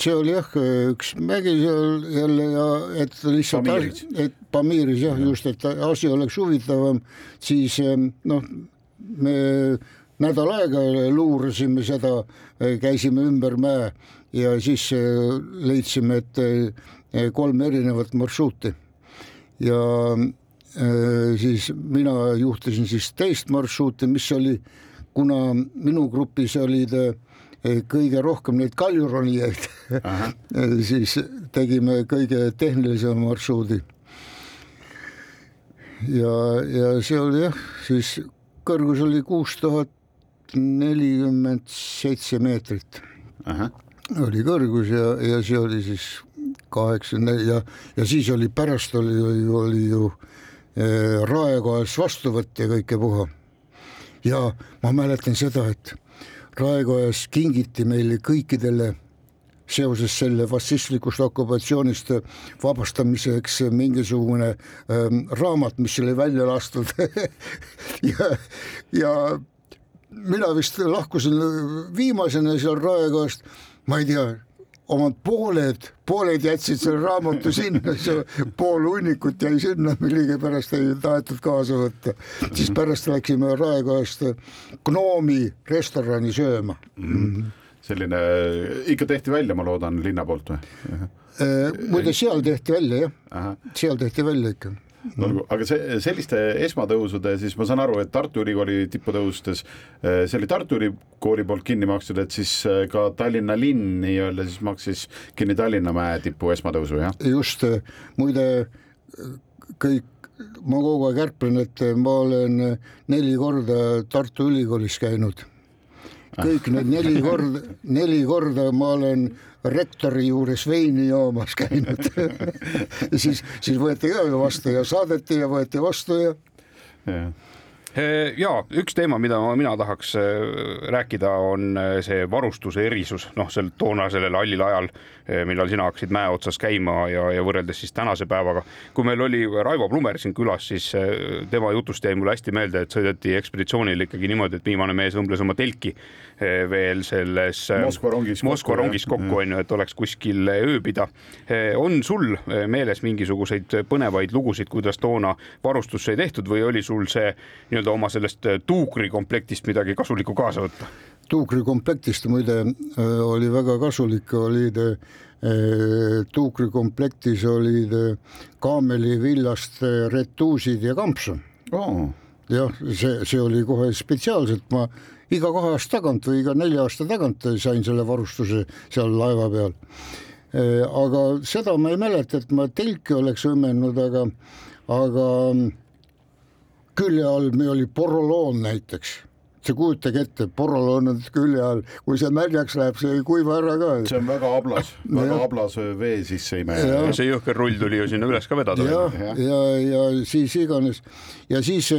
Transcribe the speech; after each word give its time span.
See 0.00 0.14
oli 0.16 0.32
jah, 0.32 0.50
üks 0.90 1.14
mägi 1.20 1.54
seal 1.60 2.04
jälle 2.14 2.46
ja 2.54 2.66
et 3.02 3.16
lihtsalt, 3.24 4.04
et 4.16 4.36
Pamiris 4.52 5.02
jah, 5.02 5.18
just, 5.20 5.46
et 5.46 5.64
asi 5.64 6.08
oleks 6.08 6.38
huvitavam, 6.40 7.00
siis 7.40 7.78
eh, 7.84 7.96
noh, 8.24 8.46
me 9.20 9.34
nädal 10.20 10.52
aega 10.56 10.82
luurasime 11.14 11.84
seda, 11.86 12.20
käisime 12.80 13.24
ümber 13.28 13.56
mäe 13.60 13.90
ja 14.36 14.54
siis 14.60 14.90
eh, 14.96 15.38
leidsime, 15.66 16.20
et 16.22 16.42
eh, 16.42 17.30
kolm 17.34 17.60
erinevat 17.66 18.14
marsruuti. 18.14 18.74
Ja 19.60 19.80
siis 21.36 21.66
mina 21.74 22.12
juhtisin 22.38 22.86
siis 22.88 23.10
teist 23.12 23.50
marsruuti, 23.52 24.06
mis 24.08 24.28
oli, 24.32 24.54
kuna 25.12 25.50
minu 25.54 26.06
grupis 26.08 26.54
olid 26.56 26.94
eh, 26.96 27.10
kõige 27.62 28.22
rohkem 28.24 28.56
neid 28.56 28.74
kaljuronijaid, 28.78 29.68
siis 30.90 31.18
tegime 31.52 32.02
kõige 32.08 32.50
tehnilisema 32.56 33.28
marsruudi. 33.28 33.80
ja, 36.08 36.34
ja 36.64 36.94
see 37.04 37.20
oli 37.20 37.44
jah, 37.44 37.60
siis 37.86 38.16
kõrgus 38.64 39.02
oli 39.04 39.20
kuus 39.22 39.58
tuhat 39.60 39.92
nelikümmend 40.56 41.68
seitse 41.70 42.40
meetrit 42.42 43.02
oli 44.18 44.42
kõrgus 44.46 44.90
ja, 44.90 45.14
ja 45.22 45.38
see 45.44 45.58
oli 45.58 45.82
siis 45.84 46.06
kaheksakümne 46.72 47.36
ja, 47.46 47.60
ja 47.96 48.06
siis 48.06 48.30
oli 48.34 48.48
pärast 48.48 48.94
oli, 48.98 49.14
oli, 49.20 49.44
oli 49.60 49.84
ju 49.90 50.08
eh, 50.74 51.20
Raekojas 51.28 51.96
vastuvõtt 51.98 52.58
ja 52.58 52.68
kõike 52.70 52.98
puha. 52.98 53.28
ja 54.24 54.40
ma 54.82 54.92
mäletan 54.92 55.36
seda, 55.38 55.68
et 55.70 55.94
Raekojas 56.60 57.24
kingiti 57.32 57.86
meile 57.88 58.18
kõikidele 58.20 58.90
seoses 59.70 60.12
selle 60.18 60.46
fašistlikust 60.50 61.22
okupatsioonist 61.24 62.10
vabastamiseks 62.62 63.60
mingisugune 63.70 64.50
ähm, 64.50 65.22
raamat, 65.40 65.78
mis 65.78 65.98
oli 66.02 66.16
välja 66.16 66.48
lastud. 66.48 66.90
Ja, 68.10 68.26
ja 68.96 69.10
mina 70.10 70.48
vist 70.56 70.78
lahkusin 70.78 71.34
viimasena 71.96 72.54
seal 72.58 72.78
Raekojast, 72.80 73.44
ma 73.86 73.98
ei 74.00 74.08
tea, 74.08 74.24
omad 74.90 75.14
pooled, 75.24 75.86
pooled 76.06 76.44
jätsid 76.44 76.80
selle 76.80 77.00
raamatu 77.04 77.52
sinna, 77.54 77.94
pool 78.58 78.88
hunnikut 78.88 79.42
jäi 79.42 79.60
sinna, 79.62 79.94
millegipärast 80.00 80.74
ei 80.78 80.90
tahetud 81.02 81.40
kaasa 81.44 81.78
võtta. 81.84 82.14
siis 82.48 82.72
pärast 82.74 83.08
läksime 83.10 83.54
Raekojast 83.60 84.26
Gnoomi 84.86 85.44
restorani 85.70 86.34
sööma. 86.34 86.76
selline, 87.86 88.20
ikka 88.92 89.06
tehti 89.06 89.32
välja, 89.32 89.54
ma 89.54 89.66
loodan, 89.66 90.02
linna 90.04 90.26
poolt 90.26 90.54
või? 90.54 91.08
muide, 91.88 92.12
seal 92.12 92.42
tehti 92.44 92.74
välja 92.74 93.04
jah, 93.06 93.50
seal 93.74 93.98
tehti 94.00 94.26
välja 94.26 94.56
ikka 94.56 94.74
olgu, 95.16 95.44
aga 95.52 95.66
see, 95.68 95.98
selliste 96.04 96.38
esmatõusude, 96.66 97.34
siis 97.40 97.56
ma 97.58 97.66
saan 97.68 97.82
aru, 97.84 97.98
et 98.02 98.10
Tartu 98.12 98.44
Ülikooli 98.44 98.84
tipputõustes, 98.92 99.64
see 100.02 100.38
oli 100.38 100.48
Tartu 100.50 100.78
Ülikooli 100.80 101.46
poolt 101.48 101.64
kinni 101.66 101.88
makstud, 101.90 102.20
et 102.22 102.34
siis 102.34 102.52
eh, 102.68 102.84
ka 102.92 103.08
Tallinna 103.16 103.56
linn 103.58 104.00
nii-öelda 104.04 104.46
siis 104.48 104.60
maksis 104.66 105.06
kinni 105.38 105.56
Tallinna 105.58 105.94
mäe 105.96 106.20
tipu 106.24 106.52
esmatõusu, 106.54 107.00
jah? 107.02 107.16
just 107.24 107.64
muide 108.20 108.46
kõik, 109.80 110.30
ma 110.64 110.82
kogu 110.82 111.08
aeg 111.10 111.22
ärplen, 111.28 111.62
et 111.64 111.84
ma 111.96 112.18
olen 112.24 112.60
neli 113.12 113.38
korda 113.40 113.80
Tartu 114.10 114.50
Ülikoolis 114.50 115.00
käinud. 115.02 115.46
Kõik 116.38 116.70
need 116.74 116.90
neli 116.90 117.20
korda, 117.26 117.62
neli 117.82 118.20
korda 118.28 118.70
ma 118.72 118.94
olen 118.96 119.28
rektori 119.64 120.28
juures 120.28 120.64
veini 120.68 121.08
joomas 121.08 121.56
käinud 121.58 122.06
siis, 123.22 123.42
siis 123.60 123.76
võeti 123.80 124.12
ka 124.12 124.24
ju 124.28 124.40
vastu 124.40 124.72
ja 124.76 124.84
saadeti 124.88 125.40
ja 125.42 125.50
võeti 125.50 125.82
vastu 125.82 126.20
ja 126.20 126.34
jah. 127.06 127.32
Ja 128.38 128.50
üks 128.70 128.94
teema, 128.94 129.18
mida 129.18 129.38
mina 129.58 129.72
tahaks 129.78 130.14
äh, 130.18 130.22
rääkida, 130.92 131.30
on 131.30 131.76
äh, 131.78 131.96
see 132.06 132.22
varustuse 132.30 132.84
erisus, 132.86 133.26
noh, 133.36 133.50
sel 133.50 133.72
toona 133.78 134.06
sellel 134.10 134.36
hallil 134.38 134.62
ajal, 134.62 134.88
äh, 135.26 135.42
millal 135.48 135.68
sina 135.70 135.88
hakkasid 135.88 136.12
mäe 136.14 136.30
otsas 136.30 136.58
käima 136.60 137.08
ja, 137.10 137.26
ja 137.34 137.42
võrreldes 137.46 137.82
siis 137.82 137.94
tänase 137.96 138.28
päevaga. 138.30 138.62
kui 138.94 139.04
meil 139.04 139.20
oli 139.26 139.42
Raivo 139.64 139.88
Plumer 139.88 140.18
siin 140.18 140.34
külas, 140.34 140.68
siis 140.70 140.92
tema 141.50 141.72
jutust 141.72 142.04
jäi 142.04 142.14
mulle 142.14 142.36
hästi 142.36 142.54
meelde, 142.54 142.84
et 142.84 142.94
sõideti 142.94 143.34
ekspeditsioonil 143.38 144.06
ikkagi 144.06 144.30
niimoodi, 144.30 144.60
et 144.60 144.70
viimane 144.70 144.94
mees 144.94 145.18
õmbles 145.18 145.42
oma 145.42 145.56
telki 145.58 145.94
veel 146.70 147.02
selles 147.04 147.66
Moskva 147.82 148.14
rongis 148.14 148.42
Moskva 148.46 148.72
kokku, 148.72 148.78
rongis 148.80 149.04
kokku 149.06 149.42
on 149.42 149.52
ju, 149.52 149.58
et 149.60 149.72
oleks 149.76 149.94
kuskil 149.94 150.48
ööbida. 150.48 151.08
on 151.76 152.02
sul 152.02 152.38
meeles 152.46 153.02
mingisuguseid 153.02 153.82
põnevaid 153.90 154.32
lugusid, 154.32 154.70
kuidas 154.72 154.98
toona 154.98 155.34
varustus 155.64 156.06
sai 156.08 156.16
tehtud 156.16 156.48
või 156.48 156.62
oli 156.64 156.82
sul 156.82 157.04
see 157.12 157.34
nii-öelda 157.70 157.79
oma 157.88 158.08
sellest 158.12 158.46
tuukrikomplektist 158.66 159.66
midagi 159.70 159.94
kasulikku 159.94 160.34
kaasa 160.34 160.66
võtta? 160.66 160.90
tuukrikomplektist 161.30 162.26
muide 162.30 162.60
äh, 162.64 163.20
oli 163.24 163.50
väga 163.52 163.78
kasulik, 163.80 164.32
olid 164.34 164.78
äh, 164.80 164.96
tuukrikomplektis 166.32 167.44
olid 167.48 167.94
äh, 167.96 168.40
kaameli 168.62 169.18
villast 169.22 169.82
äh, 169.86 170.08
retuusid 170.12 170.82
ja 170.82 170.94
kampsun. 170.98 171.40
Oh, 171.72 172.08
jah, 172.50 172.72
see, 172.90 173.20
see 173.24 173.40
oli 173.40 173.62
kohe 173.66 173.92
spetsiaalselt, 173.94 174.66
ma 174.74 174.88
iga 175.30 175.52
kahe 175.54 175.76
aasta 175.76 175.98
tagant 175.98 176.26
või 176.26 176.42
iga 176.42 176.56
nelja 176.58 176.84
aasta 176.84 177.06
tagant 177.08 177.46
sain 177.62 177.84
selle 177.86 178.06
varustuse 178.06 178.64
seal 178.90 179.14
laeva 179.14 179.46
peal. 179.52 179.76
aga 180.50 181.20
seda 181.46 181.76
ma 181.78 181.92
ei 181.92 181.98
mäleta, 182.02 182.40
et 182.42 182.50
ma 182.50 182.66
telki 182.66 183.14
oleks 183.14 183.44
õmmenud, 183.46 184.00
aga, 184.02 184.24
aga 184.90 185.26
külje 187.00 187.26
all 187.26 187.50
meil 187.56 187.74
oli 187.74 187.88
poroloon 187.88 188.62
näiteks 188.68 189.18
see 189.64 189.76
kujutage 189.76 190.22
ette, 190.24 190.46
poroloon 190.56 191.10
on 191.12 191.18
külje 191.34 191.60
all, 191.64 191.82
kui 192.06 192.18
see 192.20 192.30
märjaks 192.32 192.76
läheb, 192.80 192.98
see 193.00 193.12
ei 193.18 193.24
kuiva 193.26 193.58
ära 193.58 193.76
ka. 193.80 193.90
see 194.08 194.20
on 194.20 194.28
väga 194.30 194.52
ablas, 194.56 194.92
väga 195.20 195.40
ablas 195.44 195.76
vee 196.00 196.20
sisse 196.28 196.62
ime. 196.62 196.78
Jah. 196.80 197.10
see 197.16 197.28
jõhker 197.28 197.58
rull 197.60 197.76
tuli 197.80 198.00
ju 198.00 198.08
sinna 198.14 198.28
üles 198.30 198.48
ka 198.48 198.58
vedada. 198.58 198.86
jah, 198.88 199.18
ja, 199.20 199.32
ja, 199.44 199.62
ja 199.92 200.04
siis 200.28 200.56
iganes 200.60 201.02
ja 201.52 201.60
siis 201.64 201.92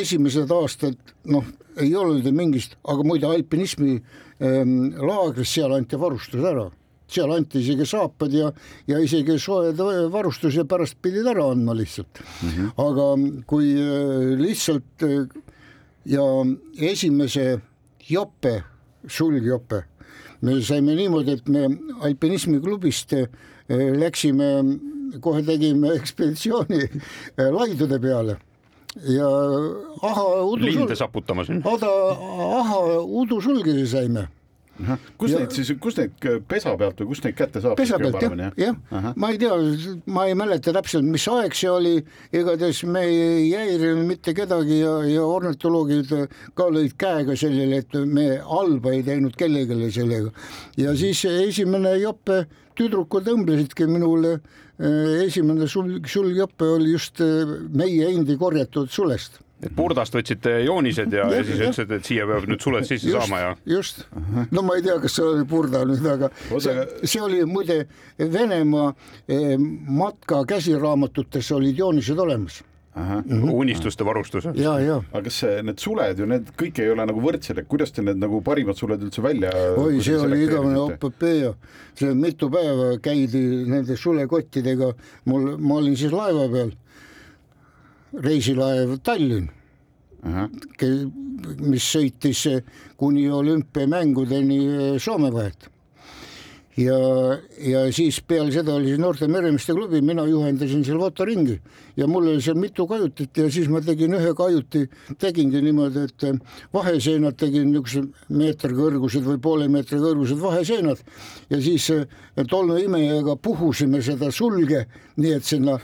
esimesed 0.00 0.52
aastad 0.56 0.96
noh, 1.28 1.48
ei 1.80 1.92
olnud 1.96 2.24
ju 2.24 2.32
mingist, 2.36 2.78
aga 2.88 3.04
muide 3.06 3.28
alpinismi 3.28 3.98
ähm, 3.98 4.92
laagris, 4.96 5.52
seal 5.52 5.76
anti 5.76 6.00
varustus 6.00 6.44
ära, 6.48 6.70
seal 7.12 7.32
anti 7.34 7.60
isegi 7.62 7.86
saapad 7.88 8.34
ja, 8.34 8.50
ja 8.90 9.00
isegi 9.02 9.38
soe 9.40 9.72
varustus 10.12 10.56
ja 10.58 10.64
pärast 10.68 10.98
pidid 11.02 11.28
ära 11.28 11.48
andma 11.52 11.74
lihtsalt 11.76 12.20
mm. 12.22 12.48
-hmm. 12.48 12.68
aga 12.86 13.44
kui 13.46 13.72
äh, 13.76 14.38
lihtsalt 14.40 15.06
äh, 15.06 15.26
ja 16.04 16.22
esimese 16.78 17.60
jope, 18.08 18.62
sulgjope, 19.06 19.84
me 20.40 20.60
saime 20.62 20.94
niimoodi, 20.98 21.32
et 21.32 21.48
me 21.48 21.68
alpinismiklubist 22.00 23.12
äh, 23.12 23.28
läksime, 23.98 24.48
kohe 25.20 25.42
tegime 25.42 25.94
ekspeditsiooni 25.94 26.88
laidude 27.36 28.00
peale 28.00 28.36
ja 29.08 29.28
aha, 30.02 30.24
linde 30.60 30.96
saputamas. 30.96 31.48
Ada, 31.48 31.90
aha, 32.58 32.80
udusulgesi 33.04 33.86
saime 33.86 34.28
kus 35.18 35.30
Ja- 35.32 35.38
neid 35.42 35.52
siis, 35.52 35.72
kus 35.80 35.96
neid 35.98 36.26
pesa 36.48 36.72
pealt 36.78 37.00
või 37.02 37.10
kust 37.12 37.26
neid 37.26 37.36
kätte 37.36 37.60
saab? 37.60 37.76
pesa 37.76 37.98
pealt 38.00 38.22
jah, 38.22 38.56
jah, 38.56 39.12
ma 39.16 39.30
ei 39.30 39.38
tea, 39.38 39.58
ma 40.06 40.26
ei 40.26 40.34
mäleta 40.38 40.72
täpselt, 40.72 41.04
mis 41.04 41.26
aeg 41.28 41.54
see 41.54 41.70
oli, 41.70 41.94
igatahes 42.32 42.82
me 42.88 43.04
ei 43.04 43.50
häirinud 43.52 44.06
mitte 44.08 44.34
kedagi 44.34 44.80
ja, 44.80 44.96
ja 45.08 45.26
ornitoloogid 45.26 46.10
ka 46.58 46.68
lõid 46.72 46.96
käega 46.98 47.36
sellele, 47.36 47.82
et 47.84 47.94
me 48.06 48.26
halba 48.48 48.96
ei 48.96 49.04
teinud 49.06 49.36
kellelegi 49.36 49.92
sellega. 49.92 50.32
ja 50.80 50.96
siis 50.96 51.24
esimene 51.24 51.96
jope, 52.00 52.46
tüdrukud 52.78 53.28
õmblesidki 53.28 53.86
minule, 53.86 54.38
esimene 55.22 55.68
sul-, 55.68 56.00
sulgjope 56.08 56.64
oli 56.78 56.94
just 56.96 57.20
meie 57.20 58.08
endi 58.08 58.36
korjatud 58.40 58.90
sulest 58.90 59.42
et 59.62 59.70
purdast 59.76 60.14
võtsite 60.16 60.56
joonised 60.64 61.12
ja, 61.14 61.28
ja 61.30 61.44
siis 61.46 61.60
jah. 61.60 61.70
ütlesite, 61.70 61.98
et 62.00 62.08
siia 62.08 62.26
peab 62.26 62.48
nüüd 62.50 62.64
suled 62.64 62.88
sisse 62.88 63.06
just, 63.08 63.18
saama 63.20 63.38
ja 63.44 63.52
just, 63.76 64.02
no 64.50 64.64
ma 64.66 64.74
ei 64.78 64.82
tea, 64.82 64.96
kas 65.04 65.14
see 65.18 65.28
oli 65.28 65.46
purda 65.48 65.84
nüüd, 65.86 66.02
aga 66.16 66.32
see, 66.50 66.72
aga- 66.72 67.06
see 67.06 67.22
oli 67.22 67.44
muide 67.46 67.78
Venemaa 68.18 68.90
eh, 69.30 69.54
matka 70.02 70.42
käsiraamatutes 70.50 71.52
olid 71.54 71.78
joonised 71.78 72.18
olemas. 72.18 72.62
Unistuste 73.32 74.04
varustuse. 74.04 74.50
ja, 74.60 74.74
ja 74.84 74.98
aga 75.14 75.22
kas 75.24 75.38
see, 75.40 75.62
need 75.64 75.78
suled 75.80 76.18
ju 76.20 76.26
need 76.28 76.50
kõik 76.60 76.82
ei 76.82 76.90
ole 76.92 77.06
nagu 77.08 77.22
võrdsed, 77.24 77.62
et 77.62 77.68
kuidas 77.70 77.94
te 77.96 78.02
need 78.04 78.18
nagu 78.20 78.42
parimad 78.44 78.76
suled 78.76 79.00
üldse 79.06 79.22
välja 79.24 79.48
oi, 79.80 80.02
see 80.04 80.18
oli 80.20 80.42
igavene 80.44 80.74
selekteerisite? 80.76 81.06
opepee, 81.08 81.54
see 81.96 82.12
mitu 82.18 82.50
päeva 82.52 82.90
käidi 83.00 83.40
nende 83.70 83.96
sulekottidega, 83.96 84.90
mul, 85.24 85.54
ma 85.56 85.78
olin 85.80 85.96
siis 85.96 86.12
laeva 86.12 86.44
peal, 86.52 86.74
reisilaev 88.12 88.98
Tallinn, 89.04 89.48
Ahah. 90.22 90.48
mis 91.58 91.84
sõitis 91.94 92.44
kuni 92.96 93.28
olümpiamängudeni 93.30 94.98
Soome 95.02 95.32
vahet. 95.32 95.68
ja, 96.76 96.98
ja 97.58 97.80
siis 97.92 98.20
peale 98.20 98.52
seda 98.52 98.74
oli 98.74 98.92
see 98.92 99.00
noorte 99.00 99.28
meremeeste 99.28 99.74
klubi, 99.76 100.00
mina 100.00 100.24
juhendasin 100.24 100.84
seal 100.84 101.00
fotoringi 101.00 101.58
ja 101.96 102.06
mul 102.08 102.28
oli 102.32 102.42
seal 102.42 102.58
mitu 102.60 102.86
kajutit 102.88 103.36
ja 103.36 103.48
siis 103.52 103.68
ma 103.72 103.80
tegin 103.84 104.14
ühe 104.16 104.32
kajuti, 104.36 104.86
tegingi 105.20 105.62
niimoodi, 105.64 106.06
et 106.08 106.26
vaheseinad 106.74 107.36
tegin 107.40 107.70
niisugused 107.72 108.32
meetri 108.32 108.76
kõrgused 108.76 109.26
või 109.26 109.40
poole 109.42 109.68
meetri 109.72 110.00
kõrgused 110.02 110.40
vaheseinad 110.40 111.02
ja 111.50 111.60
siis 111.62 111.88
eh, 111.94 112.06
tolmuimejaga 112.48 113.36
puhusime 113.42 114.02
seda 114.04 114.30
sulge, 114.32 114.84
nii 115.20 115.34
et 115.36 115.46
sinna 115.46 115.76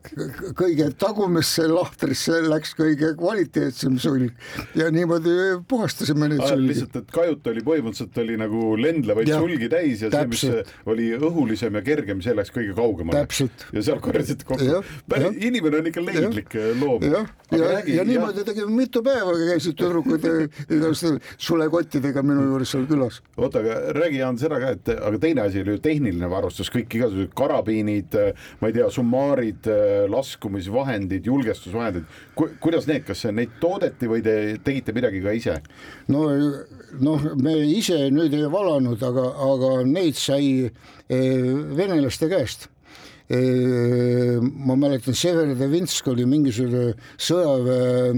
kõige 0.60 0.90
tagumisse 0.98 1.66
lahtrisse 1.70 2.42
läks 2.46 2.74
kõige 2.78 3.12
kvaliteetsem 3.18 3.98
sulg 4.02 4.78
ja 4.78 4.90
niimoodi 4.94 5.34
puhastasime 5.68 6.30
neid 6.30 6.44
sulgi. 6.44 6.70
lihtsalt, 6.72 7.00
et 7.02 7.12
kajut 7.14 7.50
oli 7.52 7.64
põhimõtteliselt 7.66 8.22
oli 8.22 8.38
nagu 8.40 8.62
lendlevaid 8.78 9.32
sulgi 9.32 9.70
täis 9.72 10.04
ja 10.06 10.12
see, 10.12 10.24
mis 10.30 10.44
täpselt. 10.46 10.72
oli 10.86 11.10
õhulisem 11.16 11.80
ja 11.80 11.84
kergem, 11.86 12.22
see 12.24 12.36
läks 12.36 12.54
kõige 12.54 12.76
kaugemale. 12.78 13.24
Täpselt. 13.24 13.66
ja 13.74 13.84
seal 13.90 14.02
korjasite 14.04 14.46
kokku. 14.48 14.82
Inimene 15.48 15.80
on 15.80 15.90
ikka 15.90 16.04
leidlik 16.04 16.56
loom. 16.80 17.04
jah, 17.04 17.28
ja, 17.52 17.70
ja 17.86 18.04
niimoodi 18.06 18.44
tegime 18.46 18.72
mitu 18.74 19.02
päeva, 19.04 19.34
käisid 19.50 19.76
tüdrukud 19.78 20.26
eh, 20.28 20.62
igasuguste 20.68 21.36
sulekottidega 21.48 22.22
minu 22.26 22.44
juures 22.50 22.72
seal 22.74 22.86
külas. 22.90 23.20
oota, 23.36 23.62
aga 23.62 23.94
räägi 23.98 24.22
Jaan 24.22 24.38
seda 24.40 24.60
ka, 24.62 24.72
et 24.76 24.92
aga 24.94 25.22
teine 25.22 25.44
asi 25.46 25.62
oli 25.64 25.76
ju 25.76 25.82
tehniline 25.84 26.30
varustus, 26.30 26.70
kõik 26.74 26.98
igasugused 26.98 27.34
karabiinid, 27.38 28.16
ma 28.60 28.70
ei 28.70 28.76
tea, 28.76 28.88
summaarid, 28.92 29.70
laskumisvahendid, 30.12 31.26
julgestusvahendid 31.28 32.08
Ku,. 32.38 32.50
kuidas 32.62 32.88
need, 32.90 33.04
kas 33.08 33.24
neid 33.34 33.58
toodeti 33.62 34.08
või 34.10 34.22
te 34.24 34.34
tegite 34.64 34.94
midagi 34.96 35.22
ka 35.24 35.34
ise? 35.36 35.58
no, 36.12 36.26
noh, 37.00 37.28
me 37.40 37.54
ise 37.66 38.08
nüüd 38.14 38.34
ei 38.36 38.48
valanud, 38.52 39.02
aga, 39.10 39.28
aga 39.48 39.72
neid 39.88 40.18
sai 40.18 40.50
eh, 40.66 41.54
venelaste 41.78 42.30
käest. 42.30 42.68
Ma 43.28 44.76
mäletan, 44.80 45.14
Severodvinsk 45.14 46.06
oli 46.08 46.24
mingisugune 46.24 46.94
sõjaväe 47.20 48.12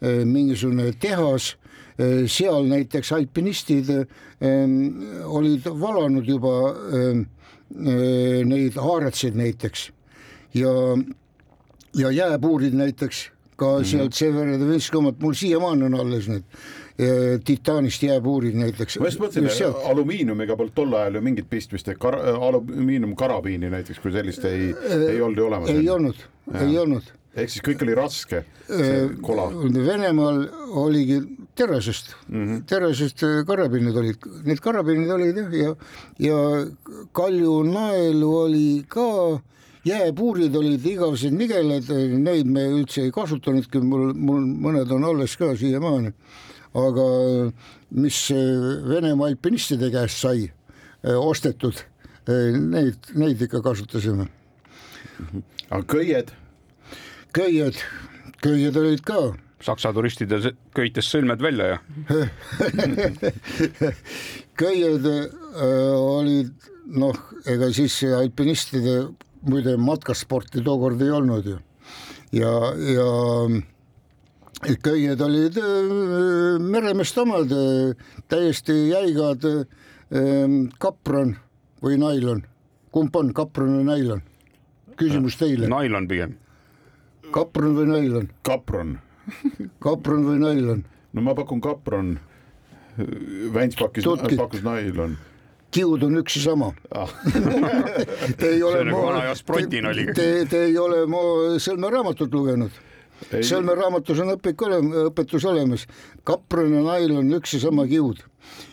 eh, 0.00 0.22
mingisugune 0.24 0.94
tehas, 1.00 1.54
seal 2.28 2.66
näiteks 2.68 3.12
alpinistid 3.16 3.88
eh, 3.90 4.02
olid 5.24 5.68
valanud 5.80 6.28
juba 6.28 6.56
eh, 6.92 7.22
eh, 7.72 8.42
neid 8.44 8.76
haaretseid 8.76 9.38
näiteks. 9.38 9.90
Ja 10.54 10.72
ja 11.96 12.10
jääpuurid 12.12 12.76
näiteks 12.76 13.30
ka 13.56 13.78
sealt 13.84 14.12
Severodvinsk 14.12 14.94
omad, 14.94 15.16
mul 15.20 15.32
siiamaani 15.32 15.88
on 15.88 15.94
alles 15.94 16.28
need 16.28 16.44
titaanist 17.44 18.02
jääpuurid 18.02 18.56
näiteks. 18.56 18.98
ma 19.00 19.10
just 19.10 19.20
mõtlesin, 19.20 19.74
alumiiniumiga 19.90 20.56
polnud 20.56 20.74
tol 20.76 20.94
ajal 20.96 21.18
ju 21.18 21.24
mingit 21.26 21.48
pistmist, 21.50 21.90
kar-, 22.00 22.22
alumiiniumkarabiini 22.48 23.70
näiteks 23.72 24.00
kui 24.00 24.14
sellist 24.14 24.44
ei, 24.48 24.70
ei 24.96 25.20
olnud 25.20 25.42
ju 25.42 25.46
olemas. 25.50 25.70
ei 25.70 25.90
olnud, 25.92 26.22
ei 26.60 26.78
olnud. 26.80 27.10
ehk 27.36 27.52
siis 27.52 27.64
kõik 27.66 27.84
oli 27.84 27.96
raske, 27.98 28.44
see 28.70 29.02
kola. 29.20 29.50
Venemaal 29.76 30.46
oligi 30.86 31.20
terasest 31.56 32.14
mm, 32.28 32.46
-hmm. 32.46 32.62
terasest 32.66 33.26
karabiinid 33.46 33.96
olid, 33.96 34.30
need 34.44 34.60
karabiinid 34.60 35.10
olid 35.10 35.36
jah, 35.36 35.52
ja, 35.52 35.74
ja 36.18 36.38
kaljunaelu 37.12 38.32
oli 38.38 38.84
ka, 38.88 39.40
jääpuurid 39.84 40.56
olid 40.56 40.86
igavesed 40.86 41.32
nigelad, 41.32 41.92
neid 42.18 42.46
me 42.46 42.66
üldse 42.72 43.04
ei 43.04 43.12
kasutanudki, 43.12 43.80
mul, 43.80 44.12
mul 44.14 44.48
mõned 44.68 44.92
on 44.92 45.04
alles 45.04 45.36
ka 45.36 45.52
siiamaani. 45.56 46.12
Aga 46.76 47.06
mis 47.96 48.18
eh, 48.34 48.82
Venemaa 48.88 49.30
alpinistide 49.32 49.90
käest 49.94 50.20
sai 50.24 50.46
eh, 50.46 51.16
ostetud, 51.16 51.80
neid, 52.26 52.98
neid 53.14 53.46
ikka 53.46 53.62
kasutasime. 53.64 54.28
aga 55.70 55.82
köied, 55.88 56.32
köied, 57.36 57.80
köied 58.44 58.76
olid 58.76 59.04
ka. 59.06 59.20
Saksa 59.66 59.88
turistide 59.96 60.36
köites 60.76 61.06
sõlmed 61.08 61.40
välja 61.40 61.66
ja 61.70 61.78
köied 64.60 65.06
olid 65.56 66.50
noh, 66.92 67.16
ega 67.48 67.70
siis 67.74 67.96
alpinistide 68.14 68.98
muide 69.46 69.76
matkasporti 69.80 70.62
tookord 70.64 71.00
ei 71.02 71.14
olnud 71.14 71.48
ju. 71.48 71.56
Ja, 72.36 72.52
ja 72.76 73.08
äh, 74.64 74.76
köied 74.82 75.20
olid 75.20 75.56
äh, 75.58 76.58
meremeeste 76.62 77.20
omad 77.22 77.52
äh, 77.52 77.92
täiesti 78.28 78.76
jäigad 78.90 79.44
äh, 79.44 80.46
kapron 80.80 81.36
või 81.84 81.98
nailon, 82.00 82.42
kumb 82.94 83.16
on 83.16 83.32
kapron 83.36 83.76
või 83.80 83.84
nailon? 83.90 84.22
küsimus 84.96 85.36
teile, 85.36 85.68
nailon 85.68 86.06
pigem. 86.08 86.36
kapron 87.34 87.74
või 87.76 87.90
nailon, 87.90 88.30
kapron, 88.48 88.94
kapron 89.84 90.24
või 90.24 90.38
nailon? 90.40 90.84
no 91.12 91.20
ma 91.22 91.34
pakun 91.36 91.60
kapron, 91.60 92.16
Väins 93.52 93.76
pakkis, 93.76 94.06
pakkus 94.08 94.62
nailon. 94.64 95.18
kiud 95.70 96.02
on 96.06 96.16
üks 96.22 96.38
ja 96.38 96.42
sama 96.46 96.70
Ah. 96.94 97.10
Te 98.40 98.54
ei 98.54 98.62
ole 98.64 98.84
mu- 98.88 99.02
oli. 99.90 100.06
Te, 100.16 100.46
te 100.48 100.62
ei 100.70 100.78
ole 100.80 101.02
mu 101.06 101.20
Sõlme 101.60 101.90
raamatut 101.92 102.32
lugenud. 103.20 103.48
Sõlme 103.48 103.76
raamatus 103.78 104.20
on 104.24 104.34
õpik 104.36 104.66
olema, 104.66 105.06
õpetus 105.10 105.44
olemas. 105.48 105.86
kapron 106.24 106.74
ja 106.74 106.82
nailon 106.82 107.32
üks 107.38 107.54
ja 107.54 107.60
sama 107.60 107.86
kiud 107.86 108.22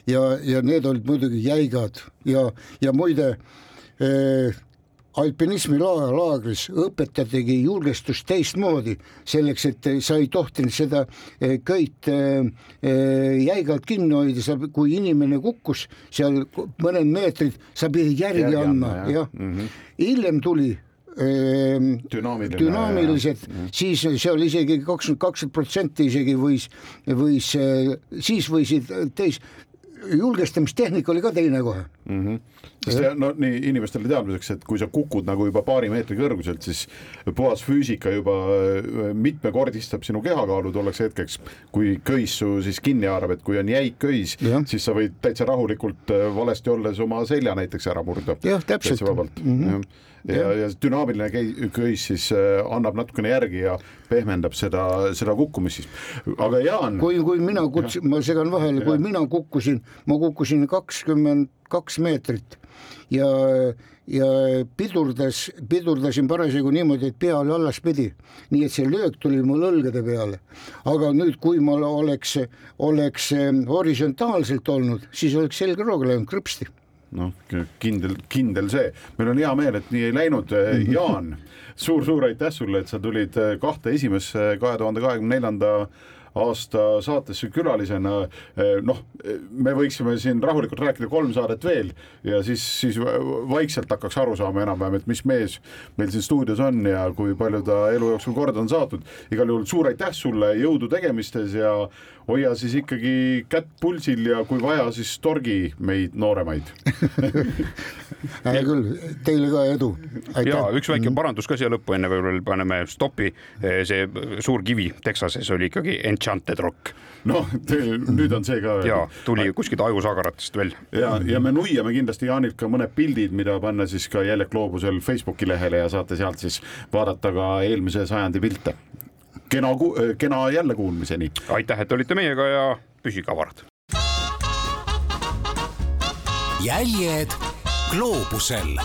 ja, 0.08 0.38
ja 0.44 0.62
need 0.62 0.86
olid 0.86 1.06
muidugi 1.06 1.44
jäigad 1.46 2.02
ja, 2.26 2.50
ja 2.82 2.94
muide 2.94 3.38
eh, 4.00 4.54
alpinismi 5.20 5.78
la- 5.78 6.10
laagris 6.12 6.68
õpetatigi 6.70 7.60
julgestust 7.64 8.26
teistmoodi, 8.30 8.96
selleks 9.30 9.66
et 9.70 9.89
sa 10.06 10.18
ei 10.18 10.30
tohtinud 10.34 10.74
seda 10.74 11.04
eh, 11.39 11.60
köit 11.66 12.10
eh, 12.10 12.48
eh, 12.82 13.44
jäigalt 13.44 13.86
kinni 13.89 14.14
hoida, 14.16 14.41
sa, 14.46 14.58
kui 14.74 14.96
inimene 14.98 15.39
kukkus 15.44 15.88
seal 16.10 16.44
mõned 16.82 17.12
meetrid, 17.14 17.60
sa 17.78 17.91
pidid 17.94 18.26
järgi, 18.26 18.56
andma 18.58 18.96
jah. 19.12 19.30
-hmm. 19.30 19.70
hiljem 20.00 20.41
tuli 20.41 20.74
Dünaamiline, 21.14 22.57
dünaamilised, 22.57 23.43
siis 23.76 24.01
seal 24.01 24.41
isegi 24.47 24.80
kakskümmend 24.82 25.22
kaks 25.22 25.45
protsenti 25.53 26.07
isegi 26.09 26.34
võis, 26.39 26.70
võis, 27.05 27.51
siis 28.18 28.49
võisid 28.49 28.89
teis, 29.14 29.38
julgestamistehnika 30.11 31.11
oli 31.11 31.22
ka 31.22 31.32
teine 31.32 31.61
kohe. 31.64 31.84
sest 32.84 32.99
ja, 32.99 33.14
no 33.16 33.30
nii 33.38 33.61
inimestele 33.70 34.09
teadmiseks, 34.11 34.51
et 34.55 34.64
kui 34.68 34.80
sa 34.80 34.89
kukud 34.91 35.28
nagu 35.28 35.47
juba 35.47 35.64
paari 35.66 35.89
meetri 35.91 36.18
kõrguselt, 36.20 36.64
siis 36.66 36.86
puhas 37.36 37.64
füüsika 37.64 38.11
juba 38.11 38.36
äh, 38.51 39.11
mitmekordistab 39.16 40.03
sinu 40.03 40.22
kehakaalu 40.26 40.74
tolleks 40.76 41.03
hetkeks, 41.05 41.39
kui 41.72 41.97
köis 42.05 42.38
su 42.41 42.57
siis 42.66 42.82
kinni 42.84 43.07
haarab, 43.11 43.38
et 43.38 43.45
kui 43.45 43.59
on 43.61 43.70
jäik 43.72 43.99
köis 44.03 44.36
siis 44.70 44.84
sa 44.84 44.95
võid 44.97 45.16
täitsa 45.24 45.47
rahulikult 45.49 46.11
äh, 46.16 46.28
valesti 46.36 46.74
olles 46.74 46.99
oma 47.03 47.24
selja 47.30 47.55
näiteks 47.59 47.88
ära 47.93 48.03
murda. 48.03 48.38
Jah, 48.43 48.64
täpselt. 48.66 49.03
Mhm. 49.03 49.30
mm. 49.43 49.61
-hmm. 49.64 49.72
ja, 49.72 50.11
ja, 50.28 50.53
ja 50.57 50.69
dünaamiline 50.86 51.69
köis 51.76 52.07
siis 52.09 52.30
äh, 52.36 52.61
annab 52.71 52.97
natukene 52.99 53.34
järgi 53.34 53.63
ja 53.65 53.78
pehmendab 54.09 54.55
seda, 54.57 54.86
seda 55.17 55.36
kukkumist 55.38 55.82
siis. 55.82 55.89
aga 56.38 56.61
Jaan, 56.63 56.99
kui, 57.01 57.19
kui 57.26 57.41
mina 57.43 57.65
kutsusin, 57.67 58.07
ma 58.09 58.21
segan 58.24 58.51
vahele, 58.53 58.86
kui 58.86 58.99
mina 59.01 59.24
kukkusin, 59.30 59.82
ma 60.07 60.19
kukkusin 60.21 60.67
kakskümmend 60.71 61.51
kaks 61.74 61.99
meetrit 62.03 62.59
ja, 63.13 63.28
ja 64.07 64.28
pidurdas, 64.78 65.47
pidurdasin 65.69 66.28
parasjagu 66.28 66.71
niimoodi, 66.74 67.11
et 67.11 67.19
pea 67.19 67.38
oli 67.39 67.53
allaspidi, 67.55 68.09
nii 68.53 68.67
et 68.67 68.74
see 68.74 68.88
löök 68.89 69.17
tuli 69.21 69.41
mul 69.45 69.65
õlgade 69.69 70.03
peale. 70.05 70.39
aga 70.86 71.11
nüüd, 71.15 71.39
kui 71.41 71.59
ma 71.63 71.78
oleks, 71.88 72.38
oleks 72.80 73.32
eh, 73.36 73.51
horisontaalselt 73.67 74.69
olnud, 74.69 75.09
siis 75.11 75.36
oleks 75.39 75.59
selg 75.63 75.80
rooga 75.80 76.11
läinud 76.11 76.30
krõpsti. 76.30 76.69
noh, 77.14 77.34
kindel, 77.80 78.18
kindel 78.30 78.70
see, 78.74 78.91
meil 79.18 79.34
on 79.34 79.43
hea 79.43 79.53
meel, 79.59 79.78
et 79.80 79.91
nii 79.93 80.07
ei 80.09 80.16
läinud. 80.16 80.55
Jaan 80.91 81.36
suur,, 81.36 81.61
suur-suur 81.76 82.30
aitäh 82.30 82.53
sulle, 82.53 82.84
et 82.84 82.91
sa 82.91 82.99
tulid 83.01 83.38
kahte 83.61 83.93
esimesse 83.93 84.53
kahe 84.61 84.78
tuhande 84.82 85.03
kahekümne 85.03 85.39
neljanda 85.39 85.74
aasta 86.36 87.01
saatesse 87.01 87.49
külalisena. 87.53 88.14
noh, 88.82 89.01
me 89.51 89.74
võiksime 89.78 90.16
siin 90.22 90.41
rahulikult 90.43 90.82
rääkida 90.82 91.09
kolm 91.09 91.34
saadet 91.34 91.64
veel 91.66 91.91
ja 92.26 92.41
siis, 92.45 92.64
siis 92.82 92.97
vaikselt 93.49 93.91
hakkaks 93.93 94.18
aru 94.22 94.36
saama 94.39 94.64
enam-vähem, 94.66 94.97
et 94.97 95.07
mis 95.09 95.24
mees 95.30 95.59
meil 95.97 96.11
siin 96.14 96.26
stuudios 96.26 96.61
on 96.64 96.82
ja 96.89 97.05
kui 97.16 97.36
palju 97.38 97.61
ta 97.68 97.80
elu 97.93 98.14
jooksul 98.16 98.38
korda 98.38 98.64
on 98.64 98.72
saatnud. 98.72 99.05
igal 99.32 99.53
juhul 99.53 99.68
suur 99.70 99.91
aitäh 99.91 100.14
sulle, 100.18 100.53
jõudu 100.57 100.89
tegemistes 100.89 101.53
ja 101.57 101.74
hoia 102.28 102.53
siis 102.59 102.76
ikkagi 102.82 103.45
kätt 103.51 103.69
pulsil 103.82 104.26
ja 104.32 104.43
kui 104.47 104.61
vaja, 104.61 104.89
siis 104.95 105.17
torgi 105.24 105.74
meid 105.80 106.15
nooremaid 106.15 106.71
hea 108.45 108.63
küll, 108.63 108.91
teile 109.26 109.49
ka 109.51 109.63
edu. 109.74 109.89
ja 110.47 110.63
üks 110.76 110.91
väike 110.91 111.13
parandus 111.15 111.49
ka 111.49 111.57
siia 111.59 111.71
lõppu, 111.74 111.95
enne 111.97 112.11
võib-olla 112.11 112.43
paneme 112.45 112.84
stopi. 112.89 113.34
see 113.61 114.05
suur 114.43 114.63
kivi 114.65 114.91
Texases 115.03 115.49
oli 115.55 115.69
ikkagi 115.71 115.99
Enchanted 116.07 116.61
Rock. 116.63 116.93
noh, 117.30 117.47
nüüd 118.09 118.34
on 118.36 118.47
see 118.47 118.61
ka. 118.63 118.80
ja 118.88 119.03
tuli 119.28 119.49
kuskilt 119.55 119.84
ajusagaratest 119.84 120.57
välja. 120.57 120.80
ja, 120.91 121.17
ja 121.28 121.43
me 121.43 121.51
nuiame 121.55 121.95
kindlasti 121.95 122.32
Jaanilt 122.32 122.57
ka 122.59 122.71
mõned 122.71 122.95
pildid, 122.95 123.36
mida 123.36 123.59
panna 123.63 123.88
siis 123.89 124.07
ka 124.11 124.24
Jäljak 124.24 124.53
gloobusel 124.53 125.01
Facebooki 125.03 125.47
lehele 125.49 125.84
ja 125.84 125.91
saate 125.91 126.19
sealt 126.19 126.43
siis 126.43 126.61
vaadata 126.93 127.34
ka 127.36 127.53
eelmise 127.67 128.07
sajandi 128.07 128.43
pilte 128.43 128.78
kena, 129.50 129.68
kena 130.18 130.50
jällekuulmiseni. 130.50 131.32
aitäh, 131.50 131.80
et 131.80 131.91
olite 131.91 132.16
meiega 132.16 132.48
ja 132.48 132.78
püsige 133.04 133.32
avarad. 133.32 133.64
jäljed 136.64 137.32
gloobusel 137.91 138.78